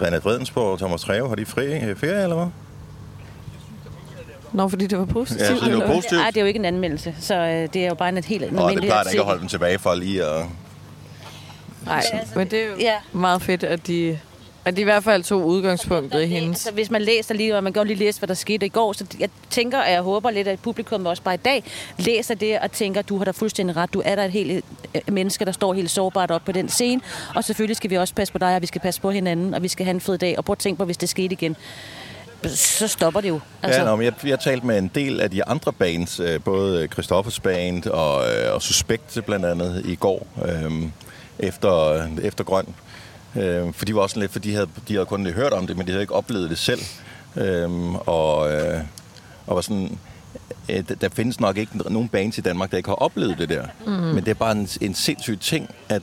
René 0.00 0.18
Fredensborg 0.18 0.72
og 0.72 0.78
Thomas 0.78 1.00
Treve, 1.00 1.28
har 1.28 1.34
de 1.34 1.46
fri 1.46 1.66
øh, 1.66 1.96
ferie, 1.96 2.22
eller 2.22 2.36
hvad? 2.36 2.46
Nå, 4.52 4.68
fordi 4.68 4.86
det 4.86 4.98
var 4.98 5.04
positivt. 5.04 5.62
Ja, 5.62 5.70
det 5.70 5.78
var 5.78 5.86
positivt. 5.94 6.20
Ej, 6.20 6.26
det 6.30 6.36
er 6.36 6.40
jo 6.40 6.46
ikke 6.46 6.58
en 6.58 6.64
anmeldelse, 6.64 7.14
så 7.20 7.34
øh, 7.34 7.68
det 7.72 7.76
er 7.76 7.86
jo 7.88 7.94
bare 7.94 8.08
en 8.08 8.24
helt 8.24 8.42
Og 8.44 8.50
det 8.50 8.58
almindelig 8.58 8.88
plejer 8.88 9.02
da 9.02 9.10
ikke 9.10 9.20
at 9.20 9.26
holde 9.26 9.40
dem 9.40 9.48
tilbage 9.48 9.78
for 9.78 9.94
lige 9.94 10.24
at... 10.24 10.44
Nej, 11.86 12.02
men 12.36 12.50
det 12.50 12.62
er 12.62 12.66
jo 12.66 12.72
Ja. 12.78 12.94
meget 13.12 13.42
fedt, 13.42 13.64
at 13.64 13.86
de, 13.86 14.18
at 14.66 14.76
de 14.76 14.80
i 14.80 14.84
hvert 14.84 15.04
fald 15.04 15.22
tog 15.22 15.46
udgangspunktet 15.46 16.22
i 16.22 16.26
hendes. 16.26 16.48
Altså, 16.48 16.70
hvis 16.70 16.90
man 16.90 17.02
læser 17.02 17.34
lige, 17.34 17.56
og 17.56 17.64
man 17.64 17.72
kan 17.72 17.80
jo 17.80 17.86
lige 17.86 17.98
læse, 17.98 18.20
hvad 18.20 18.26
der 18.26 18.34
skete 18.34 18.66
i 18.66 18.68
går, 18.68 18.92
så 18.92 19.06
jeg 19.18 19.28
tænker, 19.50 19.78
og 19.78 19.90
jeg 19.90 20.02
håber 20.02 20.30
lidt, 20.30 20.48
at 20.48 20.60
publikum 20.60 21.06
også 21.06 21.22
bare 21.22 21.34
i 21.34 21.40
dag 21.44 21.64
læser 21.98 22.34
det 22.34 22.58
og 22.58 22.72
tænker, 22.72 23.02
du 23.02 23.18
har 23.18 23.24
da 23.24 23.30
fuldstændig 23.30 23.76
ret. 23.76 23.94
Du 23.94 24.02
er 24.04 24.14
der 24.14 24.24
et 24.24 24.32
helt 24.32 24.64
øh, 24.94 25.00
menneske, 25.08 25.44
der 25.44 25.52
står 25.52 25.74
helt 25.74 25.90
sårbart 25.90 26.30
op 26.30 26.44
på 26.44 26.52
den 26.52 26.68
scene. 26.68 27.00
Og 27.34 27.44
selvfølgelig 27.44 27.76
skal 27.76 27.90
vi 27.90 27.96
også 27.96 28.14
passe 28.14 28.32
på 28.32 28.38
dig, 28.38 28.56
og 28.56 28.62
vi 28.62 28.66
skal 28.66 28.80
passe 28.80 29.00
på 29.00 29.10
hinanden, 29.10 29.54
og 29.54 29.62
vi 29.62 29.68
skal 29.68 29.84
have 29.84 29.94
en 29.94 30.00
fed 30.00 30.18
dag. 30.18 30.38
Og 30.38 30.44
prøv 30.44 30.52
at 30.52 30.58
tænke 30.58 30.78
på, 30.78 30.84
hvis 30.84 30.96
det 30.96 31.08
skete 31.08 31.32
igen. 31.32 31.56
Så 32.46 32.88
stopper 32.88 33.20
det 33.20 33.28
jo. 33.28 33.40
Altså. 33.62 33.80
Ja, 33.80 33.86
nå, 33.86 33.96
men 33.96 34.04
jeg, 34.04 34.12
jeg 34.26 34.40
talte 34.40 34.66
med 34.66 34.78
en 34.78 34.90
del 34.94 35.20
af 35.20 35.30
de 35.30 35.44
andre 35.44 35.72
bands, 35.72 36.20
øh, 36.20 36.40
både 36.40 36.86
Christoffers 36.86 37.40
band 37.40 37.86
og, 37.86 38.24
øh, 38.24 38.54
og 38.54 38.62
Suspekt 38.62 39.18
blandt 39.26 39.46
andet 39.46 39.82
i 39.84 39.94
går, 39.94 40.26
øh, 40.44 40.72
efter, 41.38 42.06
efter 42.22 42.44
Grøn. 42.44 42.74
Øh, 43.38 43.72
for 43.74 43.84
de 43.84 43.94
var 43.94 44.00
også 44.00 44.14
sådan 44.14 44.20
lidt, 44.20 44.32
for 44.32 44.38
de 44.38 44.54
havde, 44.54 44.68
de 44.88 44.92
havde 44.94 45.06
kun 45.06 45.26
hørt 45.26 45.52
om 45.52 45.66
det, 45.66 45.76
men 45.76 45.86
de 45.86 45.92
havde 45.92 46.02
ikke 46.02 46.14
oplevet 46.14 46.50
det 46.50 46.58
selv. 46.58 46.80
Øh, 47.36 47.94
og, 47.94 48.52
øh, 48.52 48.80
og 49.46 49.54
var 49.56 49.60
sådan, 49.62 49.98
øh, 50.68 50.84
der- 51.00 51.08
findes 51.08 51.40
nok 51.40 51.56
ikke 51.56 51.78
nogen 51.78 52.08
bands 52.08 52.38
i 52.38 52.40
Danmark, 52.40 52.70
der 52.70 52.76
ikke 52.76 52.88
har 52.88 52.94
oplevet 52.96 53.38
det 53.38 53.48
der. 53.48 53.66
Mm. 53.86 53.92
Men 53.92 54.16
det 54.24 54.28
er 54.28 54.34
bare 54.34 54.52
en, 54.52 54.68
en 54.80 54.94
sindssyg 54.94 55.38
ting, 55.40 55.70
at, 55.88 56.02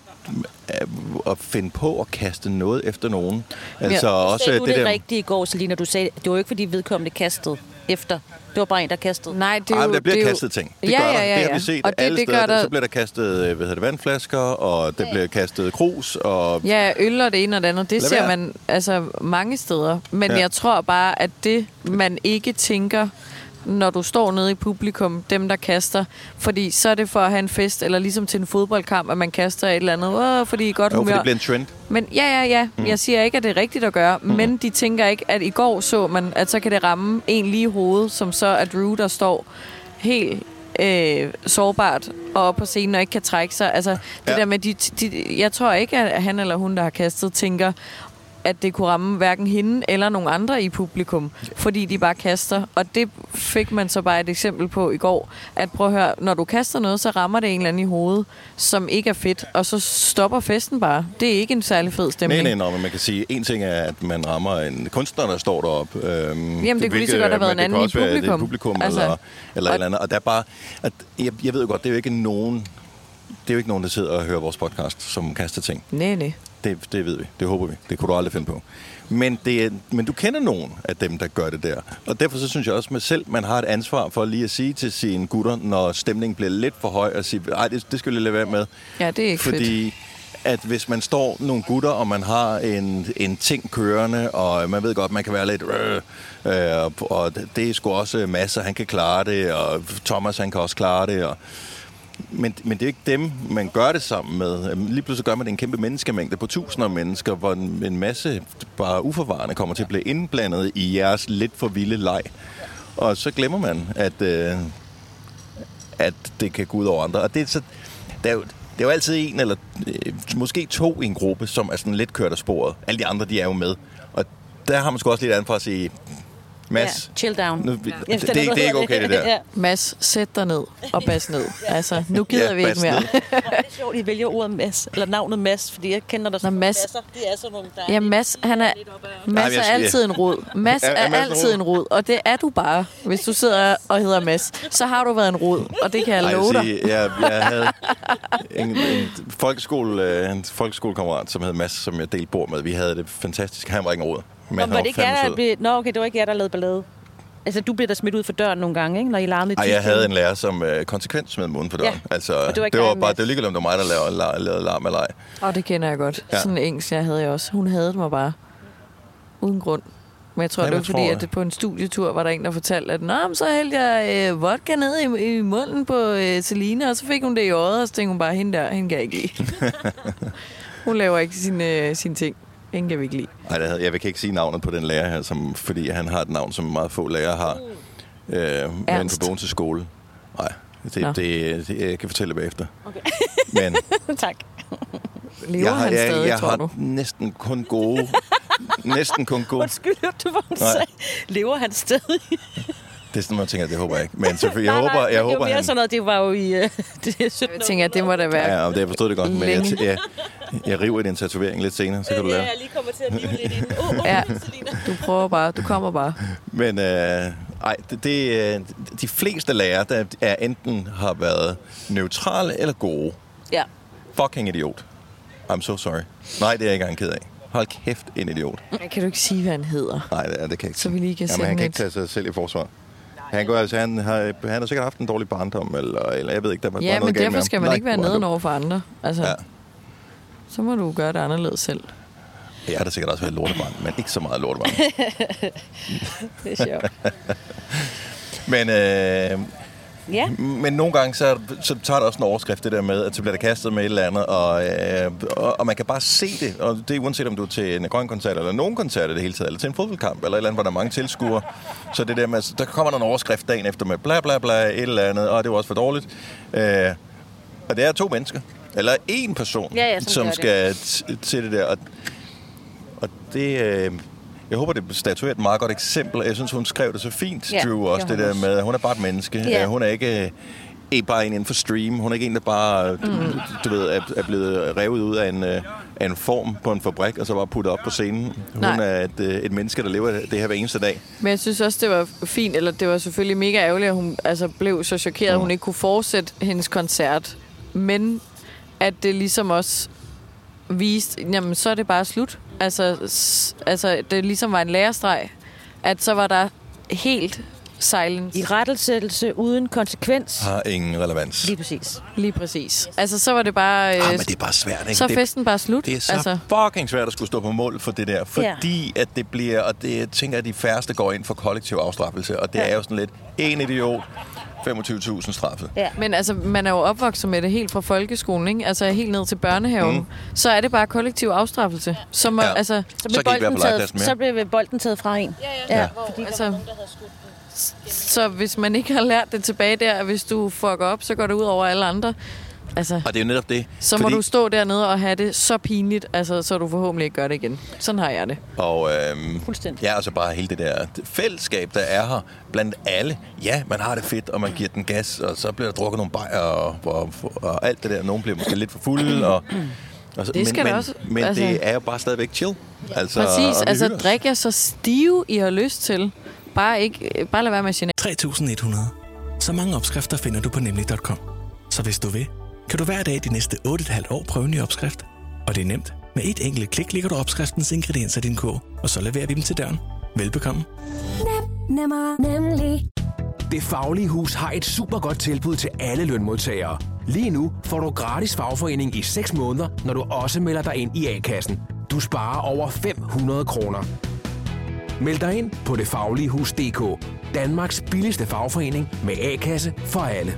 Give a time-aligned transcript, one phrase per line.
[0.68, 3.44] at, finde på at kaste noget efter nogen.
[3.80, 4.14] Altså Ja.
[4.14, 4.92] også Sagde du det det, der...
[4.92, 5.76] rigtigt i går, Selina?
[5.76, 8.20] Du sagde, det var jo ikke, fordi vedkommende kastede efter.
[8.54, 9.40] Det var bare en, der kastede.
[9.40, 10.76] Nej, det er Ej, jo, der bliver det kastet ting.
[10.82, 11.14] Det ja, gør der.
[11.14, 11.54] ja, ja, Det har ja.
[11.54, 12.46] vi set og det, alle det steder.
[12.46, 16.16] der, Så bliver der kastet øh, hvad hedder det, vandflasker, og der bliver kastet krus,
[16.16, 18.28] og Ja, øl og det ene og det andet, det Lad ser være.
[18.38, 20.00] man altså mange steder.
[20.12, 20.36] Men Ja.
[20.36, 20.42] ja.
[20.42, 23.08] jeg tror bare, at det, man ikke tænker,
[23.66, 26.06] når du står nede i publikum, dem der kaster,
[26.38, 29.18] fordi så er det for at have en fest, eller ligesom til en fodboldkamp, at
[29.18, 31.14] man kaster et eller andet, Åh, fordi i er godt jo, for humør.
[31.14, 31.66] det bliver en trend.
[31.90, 32.68] Men ja, ja, ja.
[32.78, 32.86] Mm.
[32.86, 34.36] Jeg siger ikke, at det er rigtigt at gøre, mm.
[34.36, 37.46] men de tænker ikke, at i går så man, at så kan det ramme en
[37.46, 39.46] lige i hovedet, som så er Drew, der står
[39.98, 40.44] helt
[40.80, 43.74] øh, sårbart og op på scenen og ikke kan trække sig.
[43.74, 44.36] Altså, det ja.
[44.36, 47.72] der med, de, de, jeg tror ikke, at han eller hun, der har kastet, tænker,
[48.44, 52.66] at det kunne ramme hverken hende eller nogen andre i publikum, fordi de bare kaster.
[52.76, 56.14] Og det fik man så bare et eksempel på i går, at prøv at høre,
[56.18, 58.26] når du kaster noget, så rammer det en eller anden i hovedet,
[58.58, 61.06] som ikke er fedt, og så stopper festen bare.
[61.20, 62.44] Det er ikke en særlig fed Nej, stemning.
[62.44, 65.38] nej, nej, men man kan sige, en ting er, at man rammer en kunstner, der
[65.38, 66.00] står deroppe.
[66.08, 68.14] Øhm, Jamen, det kunne lige så godt have været en det anden i være det
[68.16, 68.40] publikum.
[68.40, 69.18] publikum Altså, eller,
[69.56, 70.00] eller og- eller andet.
[70.00, 70.44] Og der er bare,
[70.84, 72.56] at, jeg, jeg ved jo godt, det er jo ikke nogen,
[73.30, 75.84] det er jo ikke nogen, der sidder og hører vores podcast, som kaster ting.
[75.92, 76.34] Nej, nej.
[76.64, 77.24] Det, det ved vi.
[77.40, 77.74] Det håber vi.
[77.90, 78.62] Det kunne du aldrig finde på.
[79.10, 81.82] Men, det er, men du kender nogen af dem, der gør det der.
[82.06, 84.50] Og derfor så synes jeg også, at selv man har et ansvar for lige at
[84.50, 88.00] sige til sine gutter, når stemningen bliver lidt for høj, og sige, ej, det, det
[88.00, 88.66] skal vi lade være med.
[89.00, 89.56] Ja, det er ikke fedt.
[89.56, 89.94] Fordi
[90.46, 94.84] at hvis man står nogle gutter, og man har en, en ting kørende, og man
[94.84, 95.64] ved godt, man kan være lidt...
[95.64, 96.02] Øh,
[96.46, 100.62] øh, og det er sgu også masser, han kan klare det, og Thomas, han kan
[100.62, 101.38] også klare det, og
[102.30, 104.76] men, men det er ikke dem, man gør det sammen med.
[104.76, 107.98] Lige pludselig gør man det en kæmpe menneskemængde på tusinder af mennesker, hvor en, en
[107.98, 108.42] masse
[108.78, 112.22] bare uforvarende kommer til at blive indblandet i jeres lidt for vilde leg.
[112.98, 114.58] Og så glemmer man, at, øh,
[116.00, 117.22] at det kan gå ud over andre.
[117.22, 117.62] Og det er, så,
[118.24, 119.56] det er, jo, det er jo altid en eller
[119.88, 122.76] øh, måske to i en gruppe, som er sådan lidt kørt af sporet.
[122.88, 123.76] Alle de andre, de er jo med.
[124.14, 124.26] Og
[124.68, 125.90] der har man sgu også lidt andet for at sige,
[126.74, 127.62] Mads, Ja, chill down.
[127.66, 128.14] nu, det, Ja.
[128.14, 129.28] det, det, det er ikke okay, det der.
[129.32, 129.38] ja.
[129.54, 130.64] Mads, sæt dig ned
[130.94, 131.46] og bas ned.
[131.68, 133.00] Altså, nu gider Ja, vi ikke mere.
[133.12, 136.54] Det er sjovt, I vælger ordet Mads, eller navnet Mads, fordi jeg kender dig som
[136.54, 136.78] Mads.
[136.84, 137.00] Masser.
[137.14, 138.72] Det er sådan nogle, der Ja, Mads, han er,
[139.26, 140.38] Mads er altid en rod.
[140.56, 141.54] Mads Er- altid rod?
[141.54, 142.86] en rod, og det er du bare.
[143.06, 146.14] Hvis du sidder og hedder Mads, så har du været en rod, og det kan
[146.14, 146.80] jeg love jeg, dig.
[146.88, 147.68] jeg, jeg havde
[148.56, 152.62] en, en, folkeskole, øh, en folkeskolekammerat, som hed Mads, som jeg delte bord med.
[152.62, 153.68] Vi havde det fantastisk.
[153.70, 154.22] Han var ikke en råd.
[154.56, 155.56] Men Nå, var det ikke jer, der blev...
[155.60, 156.84] Nå, okay, det var ikke jer, der lavede ballade.
[157.46, 159.12] Altså, du blev der smidt ud for døren nogle gange, ikke?
[159.12, 161.78] Når I larmede i Ej, jeg havde en lærer, som øh, konsekvent smed munden for
[161.78, 161.94] døren.
[161.94, 163.78] Ja, Altså, og det var det var bare, det var ligegyldigt, om det var mig,
[163.78, 165.08] der lavede, lavede, lavede larm eller ej.
[165.42, 166.26] Og det kender jeg godt.
[166.34, 166.38] Ja.
[166.40, 167.52] Sådan en engelsk, jeg havde jeg også.
[167.52, 168.34] Hun havde mig bare.
[169.42, 169.82] Uden grund.
[170.36, 172.46] Men jeg tror, Jamen, det var fordi, at det på en studietur var der en,
[172.46, 175.98] der fortalte, at Nå, men så hældte jeg øh, vodka ned i, i munden på
[175.98, 178.58] øh, Selina, og så fik hun det i øjet, og så tænkte hun bare, hende
[178.58, 179.72] der, hende kan jeg ikke lide.
[180.86, 182.36] hun laver ikke sine, øh, sine ting.
[182.74, 183.28] Hende kan vi ikke lide.
[183.50, 186.08] Ej, det havde, jeg kan ikke sige navnet på den lærer her, som, fordi han
[186.08, 187.58] har et navn, som meget få lærere har.
[188.30, 189.20] Øh, men Ernst.
[189.22, 189.88] på Bogense skole.
[190.40, 190.54] Nej,
[190.94, 191.08] det, Nå.
[191.08, 192.66] det, det, jeg kan fortælle bagefter.
[192.86, 193.00] Okay.
[193.54, 193.76] Men
[194.18, 194.36] tak.
[195.48, 196.70] Lever jeg har, han stadig, jeg, jeg tror har du?
[196.78, 198.08] næsten kun gode...
[198.84, 199.62] næsten kun gode...
[199.62, 200.58] Undskyld, hørte du, Nej.
[200.58, 200.86] sagde?
[201.28, 202.20] Lever han stadig?
[203.14, 204.16] Det er sådan, man tænker, det håber jeg ikke.
[204.18, 205.64] Men selvfølgelig, jeg Nej, håber, nej, jeg det var håber, mere han...
[205.64, 206.64] sådan noget, det var jo i...
[206.64, 206.70] Uh,
[207.06, 208.52] det er 17 Jeg tænker, at det må da være...
[208.54, 209.98] Ja, ja, det, jeg forstod det godt, men jeg, jeg,
[210.66, 212.44] jeg river i din tatovering lidt senere, så kan du Ja, lære.
[212.44, 213.66] jeg lige kommer til at rive lidt ind.
[213.80, 214.24] Åh, oh, oh, Ja.
[214.88, 216.14] Du prøver bare, du kommer bare.
[216.52, 217.32] Men øh,
[217.64, 218.60] ej, det, det, øh,
[219.02, 221.58] de fleste lærere, der er enten har været
[221.90, 223.12] neutrale eller gode.
[223.52, 223.64] Ja.
[224.14, 224.86] Fucking idiot.
[225.52, 226.02] I'm so sorry.
[226.42, 227.18] Nej, det er jeg ikke engang ked af.
[227.50, 228.60] Hold kæft, en idiot.
[228.92, 230.08] Kan du ikke sige, hvad han hedder?
[230.12, 231.92] Nej, det, det kan jeg ikke Så vi lige kan Jamen, han kan ikke tage
[231.92, 232.68] sig selv i forsvar.
[233.18, 236.44] Han, går, altså, han, har, han har sikkert haft en dårlig barndom, eller, eller jeg
[236.44, 237.46] ved ikke, der var bare Ja, noget men galt med derfor ham.
[237.46, 238.82] skal man ikke være hvor er neden du- over for andre.
[239.04, 239.34] Altså, Ja.
[240.50, 241.84] Så må du gøre det anderledes selv.
[242.68, 244.72] Jeg har da sikkert også været lortebarn, men ikke så meget lortebarn.
[246.44, 246.92] Det er sjovt.
[248.48, 249.40] Men, øh,
[250.12, 250.30] Ja.
[250.38, 253.22] men nogle gange, så, så tager det også en overskrift, det der med, at så
[253.22, 256.28] bliver der kastet med et eller andet, og, øh, og, og man kan bare se
[256.40, 259.10] det, og det er uanset om du er til en grøn koncert, eller nogen koncert
[259.10, 260.74] i det hele taget, eller til en fodboldkamp, eller et eller andet, hvor der er
[260.74, 261.42] mange tilskuere.
[261.94, 264.54] Så det der med, der kommer der en overskrift dagen efter med bla bla bla,
[264.66, 266.08] et eller andet, og det var også for dårligt.
[266.54, 266.90] Øh,
[267.70, 268.40] og det er to mennesker,
[268.76, 271.64] eller en person, Ja, ja, som skal t- til det der.
[271.66, 271.78] Og,
[273.02, 273.62] og det...
[273.62, 273.92] Øh,
[274.50, 276.22] jeg håber, det statuerer et meget godt eksempel.
[276.26, 278.64] Jeg synes, hun skrev det så fint, Ja, Drew, også det det der med, at
[278.64, 279.40] hun er bare et menneske.
[279.40, 279.64] Ja.
[279.64, 280.32] Øh, Hun er ikke
[280.92, 281.94] ikke bare en inden for stream.
[282.00, 283.40] Hun er ikke en, der bare mm.
[283.64, 285.62] du ved, er, er blevet revet ud af en, øh,
[286.00, 288.24] af en form på en fabrik, og så bare puttet op på scenen.
[288.54, 288.86] Hun Nej.
[288.86, 291.02] er et, øh, et menneske, der lever det her hver eneste dag.
[291.20, 294.18] Men jeg synes også, det var fint, eller det var selvfølgelig mega ærgerligt, at hun
[294.24, 297.38] altså, blev så chokeret, at hun ikke kunne fortsætte hendes koncert.
[297.74, 298.22] Men
[298.84, 299.90] at det ligesom også
[300.70, 302.40] viste, jamen så er det bare slut.
[302.60, 305.30] Altså, s- altså det ligesom var en lærestreg,
[305.84, 306.50] at så var der
[306.92, 307.42] helt
[307.80, 308.40] silence.
[308.40, 310.40] I rettelsættelse uden konsekvens.
[310.40, 311.46] Har ingen relevans.
[311.48, 312.02] Lige præcis.
[312.16, 312.90] Lige præcis.
[312.98, 313.98] Altså så var det bare...
[313.98, 314.96] Øh, Ah, men det er bare svært, ikke?
[314.96, 315.86] så er det, festen bare slut.
[315.86, 316.66] det er så altså, altså.
[316.68, 319.82] fucking svært at skulle stå på mål for det der, fordi at det bliver, og
[319.82, 322.66] det jeg tænker jeg, at de færreste går ind for kollektiv afstraffelse, og det Ja.
[322.70, 324.02] er jo sådan lidt, en idiot,
[324.68, 325.70] 25.000 straffet.
[325.76, 325.90] Ja.
[325.98, 328.66] Men altså, man er jo opvokset med det helt fra folkeskolen, ikke?
[328.68, 329.96] Altså helt ned til børnehaven.
[329.96, 330.06] Mm.
[330.36, 331.98] Så er det bare kollektiv afstraffelse.
[332.12, 332.46] Som, Ja.
[332.48, 332.54] ja.
[332.54, 335.36] altså, Så Så ikke være bolden på taget, så blev bolden taget fra en.
[335.70, 335.88] Ja, Ja.
[336.10, 336.54] Fordi altså,
[337.88, 341.16] så hvis man ikke har lært det tilbage der, at hvis du fucker op, så
[341.16, 342.14] går det ud over alle andre.
[342.78, 343.66] Altså, Og det er jo netop det.
[343.80, 347.16] så må du stå dernede og have det så pinligt, altså, så du forhåbentlig ikke
[347.16, 347.60] gør det igen.
[347.80, 348.38] Sådan har jeg det.
[348.58, 349.84] Og øhm, Fuldstændig.
[349.84, 352.20] ja, altså bare hele det der fællesskab, der er her
[352.52, 353.18] blandt alle.
[353.44, 355.98] Ja, man har det fedt, og man giver den gas, og så bliver der drukket
[355.98, 358.04] nogle bajer, og, og, og alt det der.
[358.04, 359.44] Nogen bliver måske lidt for fulde, og,
[360.18, 362.56] og så, Det skal men, men, også- Men altså- det er jo bare stadigvæk chill.
[362.96, 366.12] Altså, Præcis, og altså hygger drik jer så stive, I har lyst til.
[366.56, 367.94] Bare, ikke, bare lad være med at genere.
[367.98, 368.84] 3100.
[369.40, 371.18] Så mange opskrifter finder du på nemlig.com.
[371.70, 372.28] Så hvis du vil,
[372.70, 375.06] kan du hver dag de næste 8,5 år prøve en ny opskrift.
[375.48, 375.94] Og det er nemt.
[376.16, 379.34] Med et enkelt klik ligger du opskriftens ingredienser i din kog, og så leverer vi
[379.34, 379.80] dem til døren.
[380.16, 380.64] Velbekomme.
[381.70, 382.90] Nemmer, nemlig.
[383.52, 386.78] Det Faglige Hus har et super godt tilbud til alle lønmodtagere.
[387.08, 390.98] Lige nu får du gratis fagforening i 6 måneder, når du også melder dig ind
[390.98, 391.60] i A-kassen.
[391.92, 393.84] Du sparer over 500 kroner.
[395.02, 397.06] Meld dig ind på detfagligehus.dk.
[397.34, 400.38] Danmarks billigste fagforening med A-kasse for alle.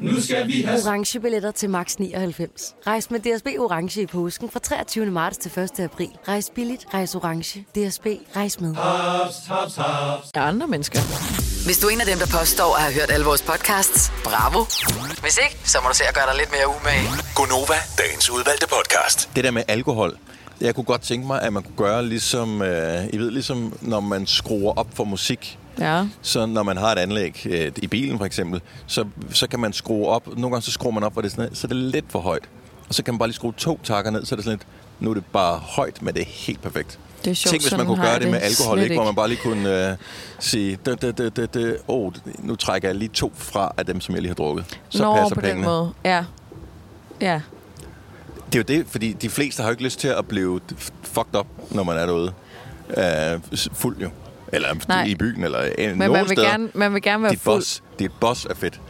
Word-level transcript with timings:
Nu 0.00 0.20
skal 0.20 0.46
vi 0.46 0.62
have 0.62 0.80
Orange 0.86 1.20
billetter 1.20 1.50
til 1.50 1.70
max 1.70 1.96
99. 1.96 2.74
Rejs 2.86 3.10
med 3.10 3.20
DSB 3.20 3.46
Orange 3.58 4.02
i 4.02 4.06
påsken 4.06 4.50
fra 4.50 4.60
23. 4.60 5.06
marts 5.06 5.38
til 5.38 5.58
1. 5.58 5.80
april. 5.80 6.08
Rejs 6.28 6.50
billigt, 6.54 6.86
rejs 6.94 7.14
orange. 7.14 7.60
DSB, 7.60 8.06
rejs 8.36 8.60
med. 8.60 8.74
haps, 8.74 9.34
haps, 9.48 9.76
haps. 9.76 10.30
af 10.34 10.40
andre 10.42 10.66
mennesker. 10.66 10.98
Hvis 11.66 11.78
du 11.78 11.86
er 11.86 11.90
en 11.90 12.00
af 12.00 12.06
dem, 12.06 12.18
der 12.18 12.26
påstår 12.38 12.74
at 12.76 12.82
have 12.82 12.94
hørt 12.94 13.10
alle 13.10 13.26
vores 13.26 13.42
podcasts, 13.42 14.12
bravo. 14.24 14.64
Hvis 15.22 15.38
ikke, 15.44 15.68
så 15.68 15.78
må 15.82 15.88
du 15.88 15.94
se 15.96 16.04
at 16.08 16.14
gøre 16.14 16.26
dig 16.30 16.36
lidt 16.38 16.50
mere 16.50 16.68
umage. 16.68 17.06
Gonova, 17.34 17.78
dagens 17.98 18.30
udvalgte 18.30 18.66
podcast. 18.76 19.30
Det 19.36 19.44
der 19.44 19.50
med 19.50 19.62
alkohol, 19.68 20.18
jeg 20.60 20.74
kunne 20.74 20.84
godt 20.84 21.02
tænke 21.02 21.26
mig, 21.26 21.42
at 21.42 21.52
man 21.52 21.62
kunne 21.62 21.76
gøre 21.76 22.06
ligesom, 22.06 22.62
øh, 22.62 23.06
I 23.12 23.16
ved, 23.18 23.30
ligesom 23.30 23.78
når 23.80 24.00
man 24.00 24.26
skruer 24.26 24.72
op 24.72 24.86
for 24.94 25.04
musik. 25.04 25.58
Ja. 25.78 26.06
Så 26.22 26.46
når 26.46 26.62
man 26.62 26.76
har 26.76 26.92
et 26.92 26.98
anlæg 26.98 27.46
øh, 27.50 27.72
i 27.76 27.86
bilen 27.86 28.18
for 28.18 28.24
eksempel, 28.24 28.60
så, 28.86 29.04
så 29.32 29.46
kan 29.46 29.60
man 29.60 29.72
skrue 29.72 30.06
op. 30.08 30.26
Nogle 30.26 30.50
gange 30.50 30.62
så 30.62 30.72
skruer 30.72 30.92
man 30.92 31.02
op, 31.02 31.12
hvor 31.12 31.22
det 31.22 31.28
er 31.32 31.34
sådan, 31.36 31.54
så 31.54 31.66
er 31.66 31.68
det 31.68 31.76
lidt 31.76 32.04
for 32.08 32.18
højt. 32.18 32.42
Og 32.88 32.94
så 32.94 33.02
kan 33.02 33.14
man 33.14 33.18
bare 33.18 33.28
lige 33.28 33.34
skrue 33.36 33.52
to 33.56 33.80
takker 33.84 34.10
ned, 34.10 34.24
så 34.24 34.34
er 34.34 34.36
det 34.36 34.44
sådan 34.44 34.58
lidt, 34.58 34.66
nu 35.00 35.10
er 35.10 35.14
det 35.14 35.24
bare 35.32 35.58
højt, 35.58 36.02
men 36.02 36.14
det 36.14 36.20
er 36.20 36.26
helt 36.26 36.62
perfekt. 36.62 36.98
Det 37.24 37.30
er 37.30 37.34
sjovt, 37.34 37.50
Tænk, 37.50 37.62
hvis 37.62 37.76
man 37.76 37.86
kunne 37.86 37.96
gøre 37.96 38.06
jeg 38.10 38.20
det 38.20 38.30
med 38.30 38.40
det 38.40 38.46
alkohol, 38.46 38.78
ikke? 38.78 38.94
hvor 38.94 39.04
man 39.04 39.14
bare 39.14 39.28
lige 39.28 39.38
kunne 39.42 39.90
øh, 39.90 39.96
sige, 40.38 40.78
det, 40.86 41.02
det, 41.02 41.18
det, 41.18 41.36
det, 41.36 41.54
det, 41.54 41.76
oh, 41.88 42.12
nu 42.38 42.56
trækker 42.56 42.88
jeg 42.88 42.94
lige 42.96 43.08
to 43.08 43.32
fra 43.36 43.72
af 43.76 43.86
dem, 43.86 44.00
som 44.00 44.14
jeg 44.14 44.22
lige 44.22 44.30
har 44.30 44.34
drukket. 44.34 44.64
Så 44.88 45.02
Nå, 45.02 45.16
passer 45.16 45.34
på 45.34 45.40
pengene. 45.40 45.58
den 45.58 45.64
måde. 45.64 45.92
Ja. 46.04 46.24
Ja. 47.20 47.40
Det 48.52 48.58
er 48.70 48.74
jo 48.74 48.78
det, 48.78 48.86
fordi 48.88 49.12
de 49.12 49.30
fleste 49.30 49.60
har 49.62 49.68
jo 49.68 49.70
ikke 49.70 49.82
lyst 49.84 50.00
til 50.00 50.08
at 50.08 50.28
blive 50.28 50.60
fucked 51.02 51.34
up, 51.38 51.46
når 51.70 51.82
man 51.82 51.96
er 51.96 52.06
derude. 52.06 52.32
Øh, 52.96 53.40
fuld 53.72 53.96
jo. 53.98 54.10
Eller 54.52 54.68
Nej. 54.88 55.04
i 55.04 55.14
byen, 55.14 55.44
eller 55.44 55.60
øh, 55.60 55.68
Men 55.78 55.98
nogle 55.98 56.12
man 56.12 56.20
vil, 56.24 56.28
steder. 56.36 56.48
gerne, 56.50 56.68
man 56.74 56.94
vil 56.94 57.02
gerne 57.02 57.22
være 57.22 57.32
dit 57.32 57.40
fuld. 57.40 57.54
boss, 57.56 57.82
dit 57.98 58.10
boss 58.20 58.44
er 58.44 58.54
fedt. 58.54 58.80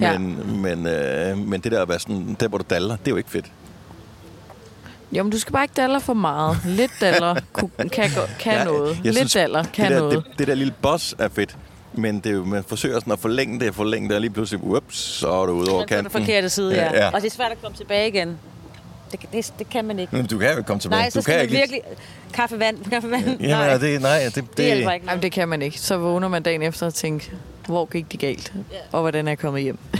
Ja. 0.00 0.18
Men, 0.18 0.60
men, 0.62 0.86
øh, 0.86 1.38
men 1.38 1.60
det 1.60 1.72
der 1.72 1.82
at 1.82 1.88
være 1.88 1.98
sådan, 1.98 2.36
der 2.40 2.48
hvor 2.48 2.58
du 2.58 2.64
daller, 2.70 2.96
det 2.96 3.06
er 3.06 3.10
jo 3.10 3.16
ikke 3.16 3.30
fedt. 3.30 3.46
Jo, 5.12 5.22
men 5.22 5.32
du 5.32 5.38
skal 5.38 5.52
bare 5.52 5.64
ikke 5.64 5.74
daller 5.76 5.98
for 5.98 6.14
meget. 6.14 6.58
Lidt 6.66 6.90
daller 7.00 7.34
kan, 7.92 8.10
gå- 8.14 8.20
kan 8.40 8.52
Ja, 8.52 8.64
noget. 8.64 8.88
jeg 8.96 9.04
Lidt 9.04 9.16
synes, 9.16 9.32
daller 9.32 9.64
kan 9.72 9.84
det 9.84 9.94
der, 9.94 10.00
noget. 10.00 10.24
Det, 10.30 10.38
det 10.38 10.46
der 10.48 10.54
lille 10.54 10.74
boss 10.82 11.14
er 11.18 11.28
fedt. 11.28 11.56
Men 11.94 12.16
det 12.20 12.26
er 12.26 12.34
jo, 12.34 12.44
man 12.44 12.64
forsøger 12.64 13.00
sådan 13.00 13.12
at 13.12 13.18
forlænge 13.18 13.60
det 13.60 13.68
og 13.68 13.74
forlænge 13.74 14.08
det, 14.08 14.14
og 14.14 14.20
lige 14.20 14.30
pludselig, 14.30 14.64
ups, 14.64 14.96
så 14.98 15.28
er 15.30 15.46
du 15.46 15.52
ude 15.52 15.70
over 15.70 15.80
på 15.82 15.86
den 15.86 15.88
kanten. 16.04 16.10
forkerte 16.10 16.48
side, 16.48 16.74
ja. 16.74 17.04
ja. 17.04 17.10
Og 17.14 17.20
det 17.22 17.26
er 17.26 17.30
svært 17.36 17.52
at 17.52 17.62
komme 17.62 17.76
tilbage 17.76 18.08
igen. 18.08 18.38
Det, 19.12 19.20
det, 19.32 19.52
det 19.58 19.70
kan 19.70 19.84
man 19.84 19.98
ikke. 19.98 20.16
Men 20.16 20.26
du 20.26 20.38
kan 20.38 20.50
jo 20.50 20.56
ikke 20.56 20.66
komme 20.66 20.80
tilbage. 20.80 21.00
Nej, 21.00 21.10
så 21.10 21.18
du 21.18 21.22
skal 21.22 21.32
kan 21.32 21.38
man 21.38 21.42
ikke 21.44 21.56
virkelig... 21.56 21.82
Kaffe, 22.32 22.58
vand, 22.58 22.84
kaffe, 22.92 23.10
vand. 23.10 23.24
Lige... 23.24 23.48
Jamen, 23.48 23.66
nej, 23.66 23.78
det, 23.78 24.00
nej, 24.02 24.18
det, 24.24 24.34
det, 24.34 24.56
det 24.56 24.64
hjælper 24.64 24.90
ikke. 24.90 25.06
Jamen, 25.08 25.22
det 25.22 25.32
kan 25.32 25.48
man 25.48 25.62
ikke. 25.62 25.80
Så 25.80 25.96
vågner 25.96 26.28
man 26.28 26.42
dagen 26.42 26.62
efter 26.62 26.86
og 26.86 26.94
tænker, 26.94 27.26
hvor 27.66 27.84
gik 27.84 28.12
det 28.12 28.20
galt? 28.20 28.52
Og 28.92 29.00
hvordan 29.00 29.26
er 29.28 29.30
jeg 29.30 29.38
kommet 29.38 29.62
hjem? 29.62 29.78